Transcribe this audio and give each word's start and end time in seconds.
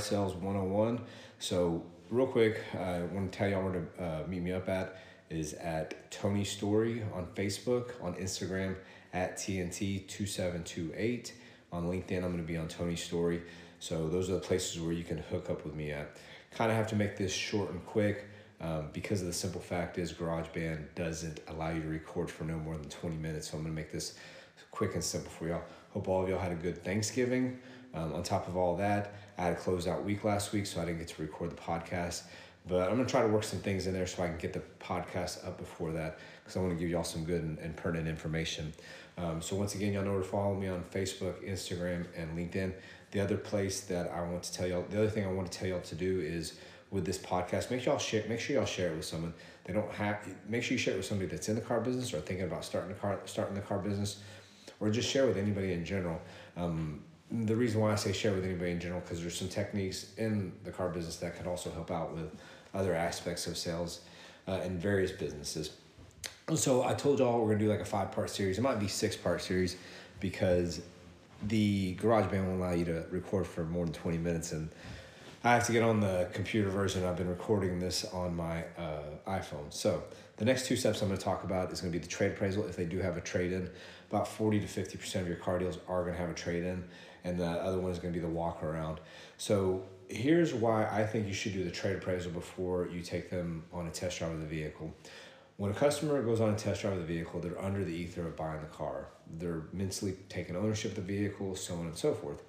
Sales 0.00 0.34
101. 0.34 1.00
So, 1.38 1.84
real 2.10 2.26
quick, 2.26 2.60
I 2.74 3.02
want 3.02 3.30
to 3.30 3.38
tell 3.38 3.48
y'all 3.48 3.62
where 3.62 3.72
to 3.72 4.04
uh, 4.04 4.26
meet 4.26 4.42
me 4.42 4.52
up 4.52 4.68
at 4.68 4.96
is 5.28 5.54
at 5.54 6.10
Tony 6.10 6.42
Story 6.42 7.02
on 7.14 7.26
Facebook, 7.36 7.92
on 8.02 8.14
Instagram 8.14 8.74
at 9.12 9.36
TNT2728. 9.36 11.32
On 11.72 11.84
LinkedIn, 11.84 12.16
I'm 12.16 12.32
going 12.32 12.38
to 12.38 12.42
be 12.42 12.56
on 12.56 12.66
Tony 12.66 12.96
Story. 12.96 13.42
So, 13.78 14.08
those 14.08 14.28
are 14.30 14.34
the 14.34 14.40
places 14.40 14.80
where 14.80 14.92
you 14.92 15.04
can 15.04 15.18
hook 15.18 15.50
up 15.50 15.64
with 15.64 15.74
me 15.74 15.92
at. 15.92 16.16
Kind 16.50 16.70
of 16.70 16.76
have 16.76 16.88
to 16.88 16.96
make 16.96 17.16
this 17.16 17.32
short 17.32 17.70
and 17.70 17.84
quick 17.86 18.26
um, 18.60 18.88
because 18.92 19.20
of 19.20 19.26
the 19.26 19.32
simple 19.32 19.60
fact 19.60 19.98
is 19.98 20.12
GarageBand 20.12 20.94
doesn't 20.94 21.40
allow 21.48 21.70
you 21.70 21.80
to 21.80 21.88
record 21.88 22.30
for 22.30 22.44
no 22.44 22.58
more 22.58 22.76
than 22.76 22.88
20 22.88 23.16
minutes. 23.16 23.50
So, 23.50 23.56
I'm 23.56 23.62
going 23.62 23.74
to 23.74 23.80
make 23.80 23.92
this 23.92 24.14
quick 24.70 24.94
and 24.94 25.04
simple 25.04 25.30
for 25.30 25.48
y'all. 25.48 25.62
Hope 25.90 26.08
all 26.08 26.22
of 26.22 26.28
y'all 26.28 26.38
had 26.38 26.52
a 26.52 26.56
good 26.56 26.84
Thanksgiving. 26.84 27.58
Um, 27.94 28.12
on 28.12 28.22
top 28.22 28.48
of 28.48 28.56
all 28.56 28.76
that, 28.76 29.14
I 29.36 29.42
had 29.42 29.52
a 29.54 29.56
closeout 29.56 30.04
week 30.04 30.24
last 30.24 30.52
week, 30.52 30.66
so 30.66 30.80
I 30.80 30.84
didn't 30.84 30.98
get 30.98 31.08
to 31.08 31.22
record 31.22 31.50
the 31.50 31.56
podcast. 31.56 32.22
But 32.68 32.88
I'm 32.88 32.96
gonna 32.96 33.08
try 33.08 33.22
to 33.22 33.28
work 33.28 33.44
some 33.44 33.60
things 33.60 33.86
in 33.86 33.94
there 33.94 34.06
so 34.06 34.22
I 34.22 34.28
can 34.28 34.36
get 34.36 34.52
the 34.52 34.62
podcast 34.80 35.46
up 35.46 35.58
before 35.58 35.92
that 35.92 36.18
because 36.40 36.56
I 36.56 36.60
want 36.60 36.72
to 36.74 36.78
give 36.78 36.90
y'all 36.90 37.04
some 37.04 37.24
good 37.24 37.42
and, 37.42 37.58
and 37.58 37.74
pertinent 37.76 38.08
information. 38.08 38.72
Um, 39.16 39.42
so 39.42 39.56
once 39.56 39.74
again, 39.74 39.92
y'all 39.92 40.04
know 40.04 40.18
to 40.18 40.24
follow 40.24 40.54
me 40.54 40.68
on 40.68 40.82
Facebook, 40.84 41.42
Instagram, 41.46 42.06
and 42.16 42.36
LinkedIn. 42.36 42.72
The 43.12 43.20
other 43.20 43.36
place 43.36 43.82
that 43.82 44.10
I 44.10 44.22
want 44.22 44.42
to 44.44 44.52
tell 44.52 44.66
y'all, 44.66 44.84
the 44.88 44.98
other 44.98 45.10
thing 45.10 45.24
I 45.26 45.32
want 45.32 45.50
to 45.50 45.58
tell 45.58 45.68
y'all 45.68 45.80
to 45.80 45.94
do 45.94 46.20
is 46.20 46.58
with 46.90 47.04
this 47.04 47.18
podcast, 47.18 47.70
make 47.70 47.84
y'all 47.84 47.98
share, 47.98 48.24
make 48.28 48.40
sure 48.40 48.56
y'all 48.56 48.66
share 48.66 48.92
it 48.92 48.96
with 48.96 49.04
someone. 49.04 49.32
They 49.64 49.72
don't 49.72 49.90
have, 49.92 50.18
make 50.48 50.62
sure 50.62 50.72
you 50.72 50.78
share 50.78 50.94
it 50.94 50.98
with 50.98 51.06
somebody 51.06 51.28
that's 51.28 51.48
in 51.48 51.54
the 51.54 51.60
car 51.60 51.80
business 51.80 52.12
or 52.12 52.20
thinking 52.20 52.46
about 52.46 52.64
starting 52.64 52.92
the 52.92 52.98
car, 52.98 53.20
starting 53.26 53.54
the 53.54 53.60
car 53.60 53.78
business, 53.78 54.20
or 54.80 54.90
just 54.90 55.08
share 55.08 55.26
with 55.26 55.36
anybody 55.36 55.72
in 55.72 55.84
general. 55.84 56.20
Um, 56.56 57.02
the 57.30 57.54
reason 57.54 57.80
why 57.80 57.92
I 57.92 57.94
say 57.94 58.12
share 58.12 58.32
with 58.32 58.44
anybody 58.44 58.72
in 58.72 58.80
general 58.80 59.00
because 59.00 59.20
there's 59.20 59.38
some 59.38 59.48
techniques 59.48 60.06
in 60.16 60.52
the 60.64 60.72
car 60.72 60.88
business 60.88 61.16
that 61.16 61.36
could 61.36 61.46
also 61.46 61.70
help 61.70 61.90
out 61.90 62.12
with 62.12 62.30
other 62.74 62.94
aspects 62.94 63.46
of 63.46 63.56
sales 63.56 64.00
uh, 64.48 64.60
in 64.64 64.78
various 64.78 65.12
businesses. 65.12 65.72
So 66.54 66.82
I 66.82 66.94
told 66.94 67.20
y'all 67.20 67.40
we're 67.40 67.52
gonna 67.52 67.60
do 67.60 67.70
like 67.70 67.80
a 67.80 67.84
five 67.84 68.10
part 68.10 68.30
series. 68.30 68.58
It 68.58 68.62
might 68.62 68.80
be 68.80 68.88
six 68.88 69.16
part 69.16 69.40
series 69.40 69.76
because 70.18 70.82
the 71.44 71.94
GarageBand 71.96 72.44
won't 72.44 72.60
allow 72.60 72.72
you 72.72 72.84
to 72.86 73.04
record 73.10 73.46
for 73.46 73.64
more 73.64 73.84
than 73.84 73.94
twenty 73.94 74.18
minutes, 74.18 74.50
and 74.52 74.68
I 75.44 75.54
have 75.54 75.64
to 75.66 75.72
get 75.72 75.82
on 75.82 76.00
the 76.00 76.28
computer 76.32 76.68
version. 76.68 77.04
I've 77.04 77.16
been 77.16 77.28
recording 77.28 77.78
this 77.78 78.04
on 78.06 78.36
my 78.36 78.64
uh, 78.76 79.02
iPhone. 79.26 79.72
So 79.72 80.02
the 80.36 80.44
next 80.44 80.66
two 80.66 80.76
steps 80.76 81.00
I'm 81.00 81.08
going 81.08 81.18
to 81.18 81.24
talk 81.24 81.44
about 81.44 81.72
is 81.72 81.80
going 81.80 81.92
to 81.92 81.98
be 81.98 82.02
the 82.02 82.10
trade 82.10 82.32
appraisal. 82.32 82.66
If 82.66 82.76
they 82.76 82.84
do 82.84 82.98
have 82.98 83.16
a 83.16 83.20
trade 83.22 83.52
in, 83.52 83.70
about 84.10 84.26
forty 84.26 84.58
to 84.60 84.66
fifty 84.66 84.98
percent 84.98 85.22
of 85.22 85.28
your 85.28 85.38
car 85.38 85.58
deals 85.58 85.78
are 85.88 86.02
going 86.02 86.14
to 86.14 86.20
have 86.20 86.30
a 86.30 86.34
trade 86.34 86.64
in 86.64 86.84
and 87.24 87.38
the 87.38 87.46
other 87.46 87.78
one 87.78 87.90
is 87.90 87.98
going 87.98 88.12
to 88.12 88.18
be 88.18 88.24
the 88.24 88.32
walk 88.32 88.62
around. 88.62 89.00
So 89.36 89.84
here's 90.08 90.52
why 90.52 90.86
I 90.86 91.04
think 91.04 91.26
you 91.26 91.34
should 91.34 91.52
do 91.52 91.64
the 91.64 91.70
trade 91.70 91.96
appraisal 91.96 92.32
before 92.32 92.88
you 92.88 93.02
take 93.02 93.30
them 93.30 93.64
on 93.72 93.86
a 93.86 93.90
test 93.90 94.18
drive 94.18 94.32
of 94.32 94.40
the 94.40 94.46
vehicle. 94.46 94.92
When 95.56 95.70
a 95.70 95.74
customer 95.74 96.22
goes 96.22 96.40
on 96.40 96.50
a 96.50 96.56
test 96.56 96.82
drive 96.82 96.94
of 96.94 97.00
the 97.00 97.04
vehicle, 97.04 97.40
they're 97.40 97.60
under 97.62 97.84
the 97.84 97.92
ether 97.92 98.26
of 98.26 98.36
buying 98.36 98.60
the 98.60 98.66
car. 98.68 99.08
They're 99.38 99.64
mentally 99.72 100.16
taking 100.28 100.56
ownership 100.56 100.92
of 100.92 101.06
the 101.06 101.18
vehicle, 101.18 101.54
so 101.54 101.74
on 101.74 101.86
and 101.86 101.96
so 101.96 102.14
forth. 102.14 102.42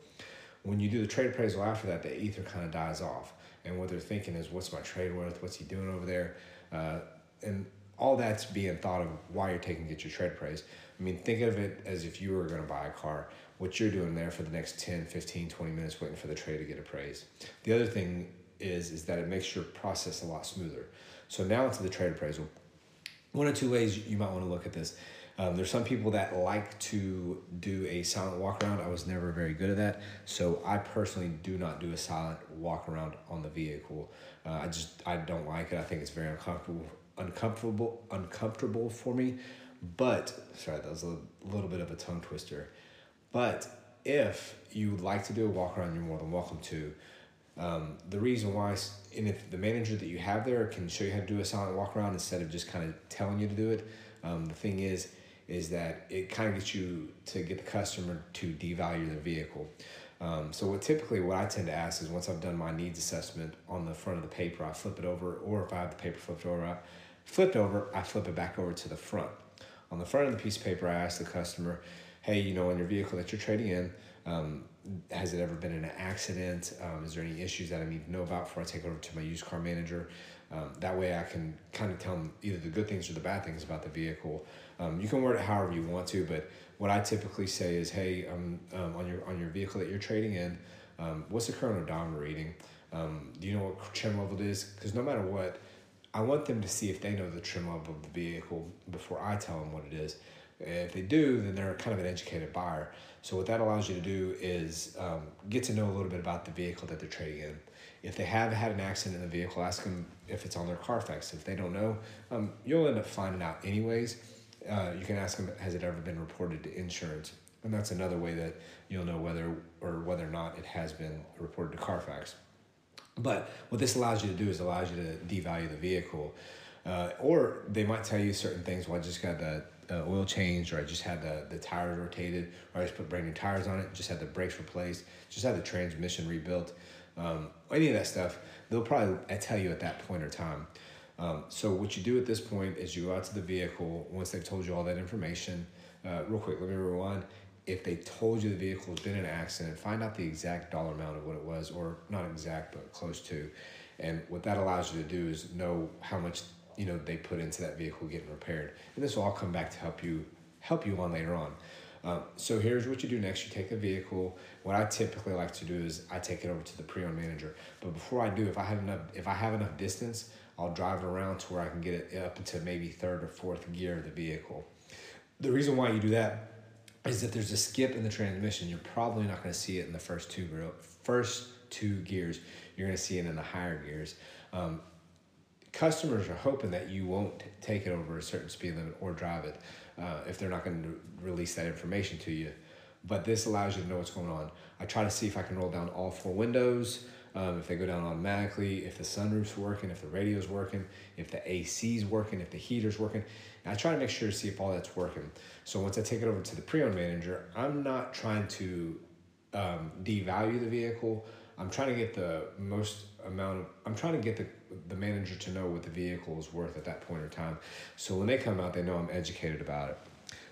When 0.63 0.79
you 0.79 0.89
do 0.89 1.01
the 1.01 1.07
trade 1.07 1.27
appraisal 1.27 1.63
after 1.63 1.87
that, 1.87 2.03
the 2.03 2.17
ether 2.17 2.43
kind 2.43 2.63
of 2.63 2.71
dies 2.71 3.01
off. 3.01 3.33
And 3.65 3.77
what 3.77 3.89
they're 3.89 3.99
thinking 3.99 4.35
is, 4.35 4.49
what's 4.49 4.71
my 4.71 4.79
trade 4.79 5.15
worth? 5.15 5.41
What's 5.41 5.55
he 5.55 5.65
doing 5.65 5.93
over 5.93 6.05
there? 6.05 6.35
Uh, 6.71 6.99
and 7.43 7.65
all 7.97 8.17
that's 8.17 8.45
being 8.45 8.77
thought 8.77 9.01
of 9.01 9.07
why 9.31 9.51
you're 9.51 9.59
taking 9.59 9.87
get 9.87 10.03
your 10.03 10.11
trade 10.11 10.35
price. 10.35 10.63
I 10.99 11.03
mean, 11.03 11.17
think 11.17 11.41
of 11.41 11.57
it 11.57 11.81
as 11.85 12.05
if 12.05 12.21
you 12.21 12.33
were 12.33 12.45
going 12.45 12.61
to 12.61 12.67
buy 12.67 12.87
a 12.87 12.91
car 12.91 13.29
what 13.61 13.79
you're 13.79 13.91
doing 13.91 14.15
there 14.15 14.31
for 14.31 14.41
the 14.41 14.49
next 14.49 14.79
10, 14.79 15.05
15, 15.05 15.47
20 15.47 15.71
minutes 15.71 16.01
waiting 16.01 16.17
for 16.17 16.25
the 16.25 16.33
trade 16.33 16.57
to 16.57 16.63
get 16.63 16.79
appraised. 16.79 17.25
The 17.61 17.73
other 17.73 17.85
thing 17.85 18.33
is 18.59 18.91
is 18.91 19.05
that 19.05 19.19
it 19.19 19.27
makes 19.27 19.53
your 19.55 19.63
process 19.63 20.23
a 20.23 20.25
lot 20.25 20.47
smoother. 20.47 20.87
So 21.27 21.43
now 21.43 21.65
into 21.65 21.83
the 21.83 21.89
trade 21.89 22.11
appraisal. 22.11 22.47
One 23.33 23.45
or 23.45 23.53
two 23.53 23.71
ways 23.71 23.99
you 24.07 24.17
might 24.17 24.31
want 24.31 24.43
to 24.43 24.49
look 24.49 24.65
at 24.65 24.73
this. 24.73 24.97
Um, 25.37 25.55
there's 25.55 25.69
some 25.69 25.83
people 25.83 26.09
that 26.11 26.35
like 26.35 26.77
to 26.79 27.41
do 27.59 27.85
a 27.87 28.01
silent 28.01 28.37
walk 28.37 28.63
around. 28.63 28.81
I 28.81 28.87
was 28.87 29.05
never 29.05 29.31
very 29.31 29.53
good 29.53 29.69
at 29.69 29.77
that, 29.77 30.01
so 30.25 30.61
I 30.65 30.77
personally 30.77 31.31
do 31.43 31.57
not 31.57 31.79
do 31.79 31.91
a 31.93 31.97
silent 31.97 32.39
walk 32.57 32.89
around 32.89 33.13
on 33.29 33.43
the 33.43 33.49
vehicle. 33.49 34.11
Uh, 34.43 34.53
I 34.53 34.67
just 34.67 35.03
I 35.05 35.17
don't 35.17 35.47
like 35.47 35.71
it. 35.71 35.77
I 35.77 35.83
think 35.83 36.01
it's 36.01 36.11
very 36.11 36.29
uncomfortable, 36.29 36.85
uncomfortable, 37.21 38.03
uncomfortable 38.11 38.89
for 38.89 39.13
me. 39.13 39.35
But 39.97 40.33
sorry, 40.55 40.79
that 40.79 40.89
was 40.89 41.03
a 41.03 41.17
little 41.43 41.69
bit 41.69 41.81
of 41.81 41.91
a 41.91 41.95
tongue 41.95 42.21
twister. 42.21 42.69
But 43.31 43.67
if 44.05 44.57
you 44.71 44.91
would 44.91 45.01
like 45.01 45.25
to 45.25 45.33
do 45.33 45.45
a 45.45 45.49
walk 45.49 45.77
around, 45.77 45.95
you're 45.95 46.03
more 46.03 46.17
than 46.17 46.31
welcome 46.31 46.59
to. 46.59 46.93
Um, 47.57 47.97
the 48.09 48.19
reason 48.19 48.53
why, 48.53 48.75
and 49.15 49.27
if 49.27 49.49
the 49.51 49.57
manager 49.57 49.95
that 49.95 50.07
you 50.07 50.17
have 50.19 50.45
there 50.45 50.65
can 50.67 50.87
show 50.87 51.03
you 51.03 51.11
how 51.11 51.19
to 51.19 51.25
do 51.25 51.39
a 51.39 51.45
silent 51.45 51.75
walk 51.75 51.95
around 51.95 52.13
instead 52.13 52.41
of 52.41 52.49
just 52.49 52.67
kind 52.67 52.85
of 52.85 52.95
telling 53.09 53.39
you 53.39 53.47
to 53.47 53.55
do 53.55 53.69
it, 53.69 53.87
um, 54.23 54.45
the 54.45 54.53
thing 54.53 54.79
is, 54.79 55.09
is 55.47 55.69
that 55.69 56.05
it 56.09 56.29
kind 56.29 56.49
of 56.49 56.55
gets 56.55 56.73
you 56.73 57.11
to 57.25 57.41
get 57.43 57.57
the 57.57 57.63
customer 57.63 58.23
to 58.33 58.53
devalue 58.53 59.09
the 59.09 59.19
vehicle. 59.19 59.67
Um, 60.21 60.53
so 60.53 60.67
what 60.67 60.81
typically 60.81 61.19
what 61.19 61.37
I 61.37 61.45
tend 61.45 61.67
to 61.67 61.73
ask 61.73 62.01
is 62.01 62.07
once 62.07 62.29
I've 62.29 62.39
done 62.39 62.55
my 62.55 62.71
needs 62.71 62.99
assessment 62.99 63.55
on 63.67 63.85
the 63.85 63.93
front 63.93 64.23
of 64.23 64.29
the 64.29 64.33
paper, 64.33 64.63
I 64.63 64.71
flip 64.71 64.99
it 64.99 65.05
over, 65.05 65.33
or 65.37 65.65
if 65.65 65.73
I 65.73 65.77
have 65.77 65.89
the 65.89 66.01
paper 66.01 66.19
flipped 66.19 66.45
over, 66.45 66.77
flipped 67.25 67.55
over, 67.55 67.89
I 67.95 68.01
flip 68.01 68.27
it 68.27 68.35
back 68.35 68.59
over 68.59 68.73
to 68.73 68.89
the 68.89 68.95
front. 68.95 69.31
On 69.91 69.99
the 69.99 70.05
front 70.05 70.27
of 70.27 70.33
the 70.33 70.39
piece 70.39 70.57
of 70.57 70.63
paper, 70.63 70.87
I 70.87 70.93
ask 70.93 71.19
the 71.19 71.25
customer, 71.25 71.81
hey, 72.21 72.39
you 72.39 72.53
know, 72.53 72.69
on 72.69 72.77
your 72.77 72.87
vehicle 72.87 73.17
that 73.17 73.31
you're 73.31 73.41
trading 73.41 73.67
in, 73.67 73.91
um, 74.25 74.63
has 75.11 75.33
it 75.33 75.41
ever 75.41 75.53
been 75.53 75.73
in 75.73 75.83
an 75.83 75.91
accident? 75.97 76.73
Um, 76.81 77.03
is 77.03 77.15
there 77.15 77.23
any 77.23 77.41
issues 77.41 77.69
that 77.69 77.81
I 77.81 77.85
need 77.85 78.05
to 78.05 78.11
know 78.11 78.23
about 78.23 78.45
before 78.45 78.63
I 78.63 78.65
take 78.65 78.83
it 78.83 78.87
over 78.87 78.97
to 78.97 79.15
my 79.15 79.21
used 79.21 79.45
car 79.45 79.59
manager? 79.59 80.09
Um, 80.51 80.71
that 80.79 80.97
way 80.97 81.17
I 81.17 81.23
can 81.23 81.57
kind 81.71 81.91
of 81.91 81.99
tell 81.99 82.13
them 82.13 82.33
either 82.41 82.57
the 82.57 82.69
good 82.69 82.87
things 82.87 83.09
or 83.09 83.13
the 83.13 83.21
bad 83.21 83.45
things 83.45 83.63
about 83.63 83.83
the 83.83 83.89
vehicle. 83.89 84.45
Um, 84.79 84.99
you 84.99 85.07
can 85.07 85.21
word 85.21 85.35
it 85.35 85.41
however 85.41 85.71
you 85.71 85.83
want 85.83 86.07
to, 86.07 86.25
but 86.25 86.49
what 86.77 86.89
I 86.89 86.99
typically 86.99 87.47
say 87.47 87.75
is, 87.75 87.89
hey, 87.89 88.27
um, 88.27 88.59
um, 88.73 88.95
on 88.95 89.07
your 89.07 89.25
on 89.27 89.39
your 89.39 89.49
vehicle 89.49 89.79
that 89.79 89.89
you're 89.89 89.99
trading 89.99 90.33
in, 90.33 90.57
um, 90.99 91.25
what's 91.29 91.47
the 91.47 91.53
current 91.53 91.81
odometer 91.83 92.21
reading? 92.21 92.53
Do 92.91 93.47
you 93.47 93.57
know 93.57 93.63
what 93.63 93.93
trim 93.93 94.19
level 94.19 94.39
it 94.41 94.45
is? 94.45 94.63
Because 94.63 94.93
no 94.93 95.01
matter 95.01 95.21
what, 95.21 95.57
I 96.13 96.21
want 96.21 96.45
them 96.45 96.61
to 96.61 96.67
see 96.67 96.89
if 96.89 97.01
they 97.01 97.11
know 97.11 97.29
the 97.29 97.39
trim 97.39 97.67
level 97.67 97.95
of 97.95 98.01
the 98.01 98.09
vehicle 98.09 98.67
before 98.89 99.21
I 99.21 99.37
tell 99.37 99.59
them 99.59 99.71
what 99.71 99.85
it 99.85 99.93
is. 99.93 100.17
If 100.59 100.93
they 100.93 101.01
do, 101.01 101.41
then 101.41 101.55
they're 101.55 101.73
kind 101.75 101.93
of 101.93 101.99
an 101.99 102.05
educated 102.05 102.53
buyer. 102.53 102.91
So 103.21 103.35
what 103.35 103.45
that 103.47 103.61
allows 103.61 103.89
you 103.89 103.95
to 103.95 104.01
do 104.01 104.35
is 104.39 104.95
um, 104.99 105.21
get 105.49 105.63
to 105.63 105.73
know 105.73 105.85
a 105.85 105.93
little 105.93 106.09
bit 106.09 106.19
about 106.19 106.45
the 106.45 106.51
vehicle 106.51 106.87
that 106.89 106.99
they're 106.99 107.09
trading 107.09 107.41
in. 107.41 107.59
If 108.03 108.15
they 108.15 108.25
have 108.25 108.51
had 108.51 108.71
an 108.71 108.79
accident 108.79 109.23
in 109.23 109.29
the 109.29 109.35
vehicle, 109.35 109.63
ask 109.63 109.83
them 109.83 110.05
if 110.27 110.45
it's 110.45 110.55
on 110.55 110.67
their 110.67 110.75
Carfax. 110.75 111.33
If 111.33 111.43
they 111.43 111.55
don't 111.55 111.73
know, 111.73 111.97
um, 112.29 112.51
you'll 112.65 112.87
end 112.87 112.97
up 112.97 113.05
finding 113.05 113.41
out 113.41 113.59
anyways. 113.63 114.17
Uh, 114.69 114.91
you 114.99 115.05
can 115.05 115.17
ask 115.17 115.37
them, 115.37 115.49
has 115.59 115.75
it 115.75 115.83
ever 115.83 115.99
been 116.01 116.19
reported 116.19 116.63
to 116.63 116.75
insurance? 116.77 117.33
And 117.63 117.73
that's 117.73 117.91
another 117.91 118.17
way 118.17 118.33
that 118.33 118.55
you'll 118.89 119.05
know 119.05 119.17
whether 119.17 119.55
or 119.81 119.99
whether 119.99 120.27
or 120.27 120.31
not 120.31 120.57
it 120.57 120.65
has 120.65 120.91
been 120.93 121.23
reported 121.39 121.77
to 121.77 121.83
Carfax. 121.83 122.35
But 123.15 123.51
what 123.69 123.79
this 123.79 123.95
allows 123.95 124.23
you 124.23 124.29
to 124.29 124.35
do 124.35 124.49
is 124.49 124.59
allows 124.59 124.89
you 124.91 124.97
to 124.97 125.33
devalue 125.33 125.69
the 125.69 125.77
vehicle. 125.77 126.33
Uh, 126.85 127.11
or 127.19 127.63
they 127.67 127.83
might 127.83 128.03
tell 128.03 128.19
you 128.19 128.33
certain 128.33 128.63
things. 128.63 128.87
Well, 128.87 128.99
I 128.99 129.03
just 129.03 129.21
got 129.21 129.37
the 129.37 129.63
uh, 129.89 130.03
oil 130.07 130.25
changed, 130.25 130.73
or 130.73 130.79
I 130.79 130.83
just 130.83 131.03
had 131.03 131.21
the, 131.21 131.45
the 131.49 131.57
tires 131.57 131.99
rotated, 131.99 132.51
or 132.73 132.81
I 132.81 132.85
just 132.85 132.95
put 132.95 133.09
brand 133.09 133.27
new 133.27 133.33
tires 133.33 133.67
on 133.67 133.79
it, 133.79 133.93
just 133.93 134.09
had 134.09 134.19
the 134.19 134.25
brakes 134.25 134.57
replaced, 134.57 135.03
just 135.29 135.45
had 135.45 135.55
the 135.55 135.61
transmission 135.61 136.27
rebuilt, 136.27 136.73
um, 137.17 137.49
any 137.71 137.87
of 137.87 137.93
that 137.93 138.07
stuff, 138.07 138.39
they'll 138.69 138.81
probably 138.81 139.17
tell 139.37 139.57
you 139.57 139.71
at 139.71 139.79
that 139.81 140.05
point 140.07 140.23
or 140.23 140.29
time. 140.29 140.67
Um, 141.19 141.43
so 141.49 141.71
what 141.71 141.95
you 141.95 142.03
do 142.03 142.17
at 142.17 142.25
this 142.25 142.41
point 142.41 142.77
is 142.77 142.95
you 142.95 143.05
go 143.05 143.15
out 143.15 143.23
to 143.25 143.35
the 143.35 143.41
vehicle 143.41 144.07
once 144.09 144.31
they've 144.31 144.43
told 144.43 144.65
you 144.65 144.73
all 144.73 144.83
that 144.85 144.97
information. 144.97 145.67
Uh, 146.05 146.23
real 146.27 146.39
quick, 146.39 146.59
let 146.59 146.69
me 146.69 146.75
rewind. 146.75 147.23
If 147.67 147.83
they 147.83 147.97
told 147.97 148.41
you 148.43 148.49
the 148.49 148.55
vehicle 148.55 148.93
has 148.93 148.99
been 148.99 149.13
in 149.13 149.25
an 149.25 149.29
accident, 149.29 149.77
find 149.77 150.01
out 150.01 150.15
the 150.15 150.23
exact 150.23 150.71
dollar 150.71 150.93
amount 150.93 151.17
of 151.17 151.25
what 151.25 151.35
it 151.35 151.43
was, 151.43 151.71
or 151.71 151.97
not 152.09 152.25
exact, 152.25 152.73
but 152.73 152.91
close 152.91 153.21
to. 153.21 153.49
And 153.99 154.21
what 154.29 154.43
that 154.43 154.57
allows 154.57 154.93
you 154.93 155.01
to 155.03 155.07
do 155.07 155.29
is 155.29 155.53
know 155.53 155.89
how 155.99 156.17
much 156.17 156.41
you 156.77 156.85
know 156.85 156.99
they 157.05 157.17
put 157.17 157.39
into 157.39 157.61
that 157.61 157.77
vehicle 157.77 158.07
getting 158.07 158.29
repaired. 158.29 158.73
And 158.95 159.03
this 159.03 159.15
will 159.15 159.23
all 159.23 159.31
come 159.31 159.51
back 159.51 159.69
to 159.71 159.77
help 159.77 160.03
you 160.03 160.25
help 160.59 160.85
you 160.85 160.99
on 160.99 161.13
later 161.13 161.35
on. 161.35 161.53
Um, 162.03 162.21
so 162.35 162.59
here's 162.59 162.87
what 162.87 163.03
you 163.03 163.09
do 163.09 163.19
next. 163.19 163.45
You 163.45 163.51
take 163.51 163.69
the 163.69 163.77
vehicle. 163.77 164.37
What 164.63 164.75
i 164.75 164.85
typically 164.85 165.33
like 165.33 165.51
to 165.53 165.65
do 165.65 165.75
is 165.75 166.05
i 166.11 166.19
take 166.19 166.43
it 166.43 166.49
over 166.49 166.61
to 166.61 166.77
the 166.77 166.83
pre-owned 166.83 167.15
manager. 167.15 167.55
But 167.79 167.93
before 167.93 168.25
i 168.25 168.29
do 168.29 168.47
if 168.47 168.57
i 168.57 168.63
have 168.63 168.79
enough 168.79 169.01
if 169.13 169.27
i 169.27 169.33
have 169.33 169.53
enough 169.53 169.77
distance 169.77 170.29
i'll 170.57 170.73
drive 170.73 171.03
it 171.03 171.05
around 171.05 171.39
to 171.39 171.53
where 171.53 171.61
i 171.63 171.69
can 171.69 171.81
get 171.81 171.93
it 171.93 172.23
up 172.23 172.37
into 172.37 172.59
maybe 172.61 172.89
third 172.89 173.23
or 173.23 173.27
fourth 173.27 173.71
gear 173.73 173.97
of 173.99 174.05
the 174.05 174.11
vehicle. 174.11 174.65
The 175.39 175.51
reason 175.51 175.75
why 175.75 175.91
you 175.91 175.99
do 175.99 176.09
that 176.09 176.50
is 177.05 177.21
that 177.21 177.31
there's 177.31 177.51
a 177.51 177.57
skip 177.57 177.95
in 177.95 178.03
the 178.03 178.09
transmission 178.09 178.69
you're 178.69 178.79
probably 178.93 179.25
not 179.25 179.37
going 179.43 179.53
to 179.53 179.59
see 179.59 179.79
it 179.79 179.87
in 179.87 179.93
the 179.93 179.99
first 179.99 180.29
two 180.29 180.47
first 181.03 181.47
two 181.69 181.95
gears 182.01 182.39
you're 182.75 182.87
going 182.87 182.97
to 182.97 183.01
see 183.01 183.17
it 183.17 183.25
in 183.25 183.35
the 183.35 183.41
higher 183.41 183.81
gears 183.83 184.15
um, 184.53 184.81
customers 185.71 186.27
are 186.27 186.35
hoping 186.35 186.71
that 186.71 186.89
you 186.89 187.05
won't 187.05 187.43
take 187.61 187.87
it 187.87 187.91
over 187.91 188.17
a 188.17 188.21
certain 188.21 188.49
speed 188.49 188.75
limit 188.75 188.95
or 188.99 189.13
drive 189.13 189.45
it 189.45 189.59
uh, 189.99 190.19
if 190.27 190.37
they're 190.37 190.49
not 190.49 190.63
going 190.63 190.83
to 190.83 190.99
release 191.21 191.55
that 191.55 191.65
information 191.65 192.17
to 192.19 192.31
you. 192.31 192.51
but 193.05 193.25
this 193.25 193.45
allows 193.45 193.75
you 193.75 193.83
to 193.83 193.89
know 193.89 193.97
what's 193.97 194.11
going 194.11 194.29
on. 194.29 194.51
I 194.79 194.85
try 194.85 195.03
to 195.03 195.09
see 195.09 195.27
if 195.27 195.37
I 195.37 195.41
can 195.41 195.57
roll 195.57 195.69
down 195.69 195.89
all 195.89 196.11
four 196.11 196.33
windows, 196.33 197.05
um, 197.33 197.59
if 197.59 197.67
they 197.67 197.75
go 197.75 197.85
down 197.85 198.03
automatically, 198.03 198.85
if 198.85 198.97
the 198.97 199.03
sunroof's 199.03 199.57
working, 199.57 199.89
if 199.89 200.01
the 200.01 200.07
radio's 200.07 200.47
working, 200.47 200.85
if 201.17 201.31
the 201.31 201.41
AC's 201.49 202.05
working, 202.05 202.41
if 202.41 202.49
the 202.49 202.57
heater's 202.57 202.99
working. 202.99 203.23
And 203.63 203.73
I 203.73 203.75
try 203.75 203.93
to 203.93 203.97
make 203.97 204.09
sure 204.09 204.29
to 204.29 204.35
see 204.35 204.49
if 204.49 204.59
all 204.59 204.71
that's 204.71 204.95
working. 204.95 205.29
So 205.63 205.79
once 205.79 205.97
I 205.97 206.01
take 206.01 206.21
it 206.21 206.27
over 206.27 206.41
to 206.41 206.55
the 206.55 206.61
pre-owned 206.61 206.95
manager, 206.95 207.45
I'm 207.55 207.83
not 207.83 208.13
trying 208.13 208.47
to 208.47 208.99
um, 209.53 209.91
devalue 210.03 210.59
the 210.59 210.69
vehicle. 210.69 211.25
I'm 211.57 211.69
trying 211.69 211.89
to 211.89 211.95
get 211.95 212.13
the 212.13 212.45
most 212.57 213.05
amount 213.25 213.59
of, 213.59 213.65
I'm 213.85 213.95
trying 213.95 214.13
to 214.13 214.19
get 214.19 214.35
the, 214.35 214.47
the 214.89 214.95
manager 214.95 215.35
to 215.35 215.51
know 215.51 215.67
what 215.67 215.83
the 215.83 215.89
vehicle 215.89 216.37
is 216.39 216.51
worth 216.51 216.75
at 216.75 216.85
that 216.85 217.07
point 217.07 217.23
in 217.23 217.29
time. 217.29 217.57
So 217.95 218.15
when 218.15 218.27
they 218.27 218.37
come 218.37 218.59
out, 218.59 218.73
they 218.73 218.81
know 218.81 218.97
I'm 218.97 219.09
educated 219.11 219.61
about 219.61 219.89
it. 219.91 219.97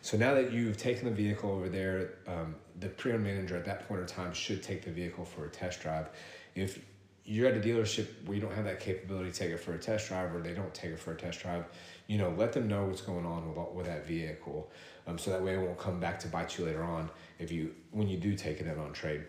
So 0.01 0.17
now 0.17 0.33
that 0.33 0.51
you've 0.51 0.77
taken 0.77 1.05
the 1.05 1.13
vehicle 1.13 1.51
over 1.51 1.67
there, 1.67 2.13
um, 2.27 2.55
the 2.79 2.87
pre-owned 2.87 3.23
manager 3.23 3.57
at 3.57 3.65
that 3.65 3.87
point 3.87 4.01
in 4.01 4.07
time 4.07 4.33
should 4.33 4.63
take 4.63 4.83
the 4.83 4.91
vehicle 4.91 5.25
for 5.25 5.45
a 5.45 5.49
test 5.49 5.81
drive. 5.81 6.09
If 6.55 6.79
you're 7.25 7.47
at 7.47 7.55
a 7.55 7.59
dealership 7.59 8.07
where 8.25 8.35
you 8.35 8.41
don't 8.41 8.53
have 8.53 8.65
that 8.65 8.79
capability 8.79 9.31
to 9.31 9.37
take 9.37 9.51
it 9.51 9.59
for 9.59 9.73
a 9.73 9.77
test 9.77 10.07
drive 10.07 10.33
or 10.33 10.41
they 10.41 10.53
don't 10.53 10.73
take 10.73 10.91
it 10.91 10.99
for 10.99 11.11
a 11.11 11.15
test 11.15 11.41
drive, 11.41 11.65
you 12.07 12.17
know, 12.17 12.33
let 12.35 12.53
them 12.53 12.67
know 12.67 12.85
what's 12.85 13.01
going 13.01 13.25
on 13.25 13.47
with, 13.47 13.71
with 13.73 13.85
that 13.85 14.07
vehicle. 14.07 14.71
Um, 15.05 15.17
so 15.17 15.29
that 15.31 15.43
way 15.43 15.53
it 15.53 15.59
won't 15.59 15.77
come 15.77 15.99
back 15.99 16.19
to 16.19 16.27
bite 16.27 16.57
you 16.57 16.65
later 16.65 16.83
on 16.83 17.09
if 17.37 17.51
you 17.51 17.73
when 17.91 18.07
you 18.07 18.17
do 18.17 18.35
take 18.35 18.59
it 18.59 18.67
in 18.67 18.79
on 18.79 18.93
trade. 18.93 19.25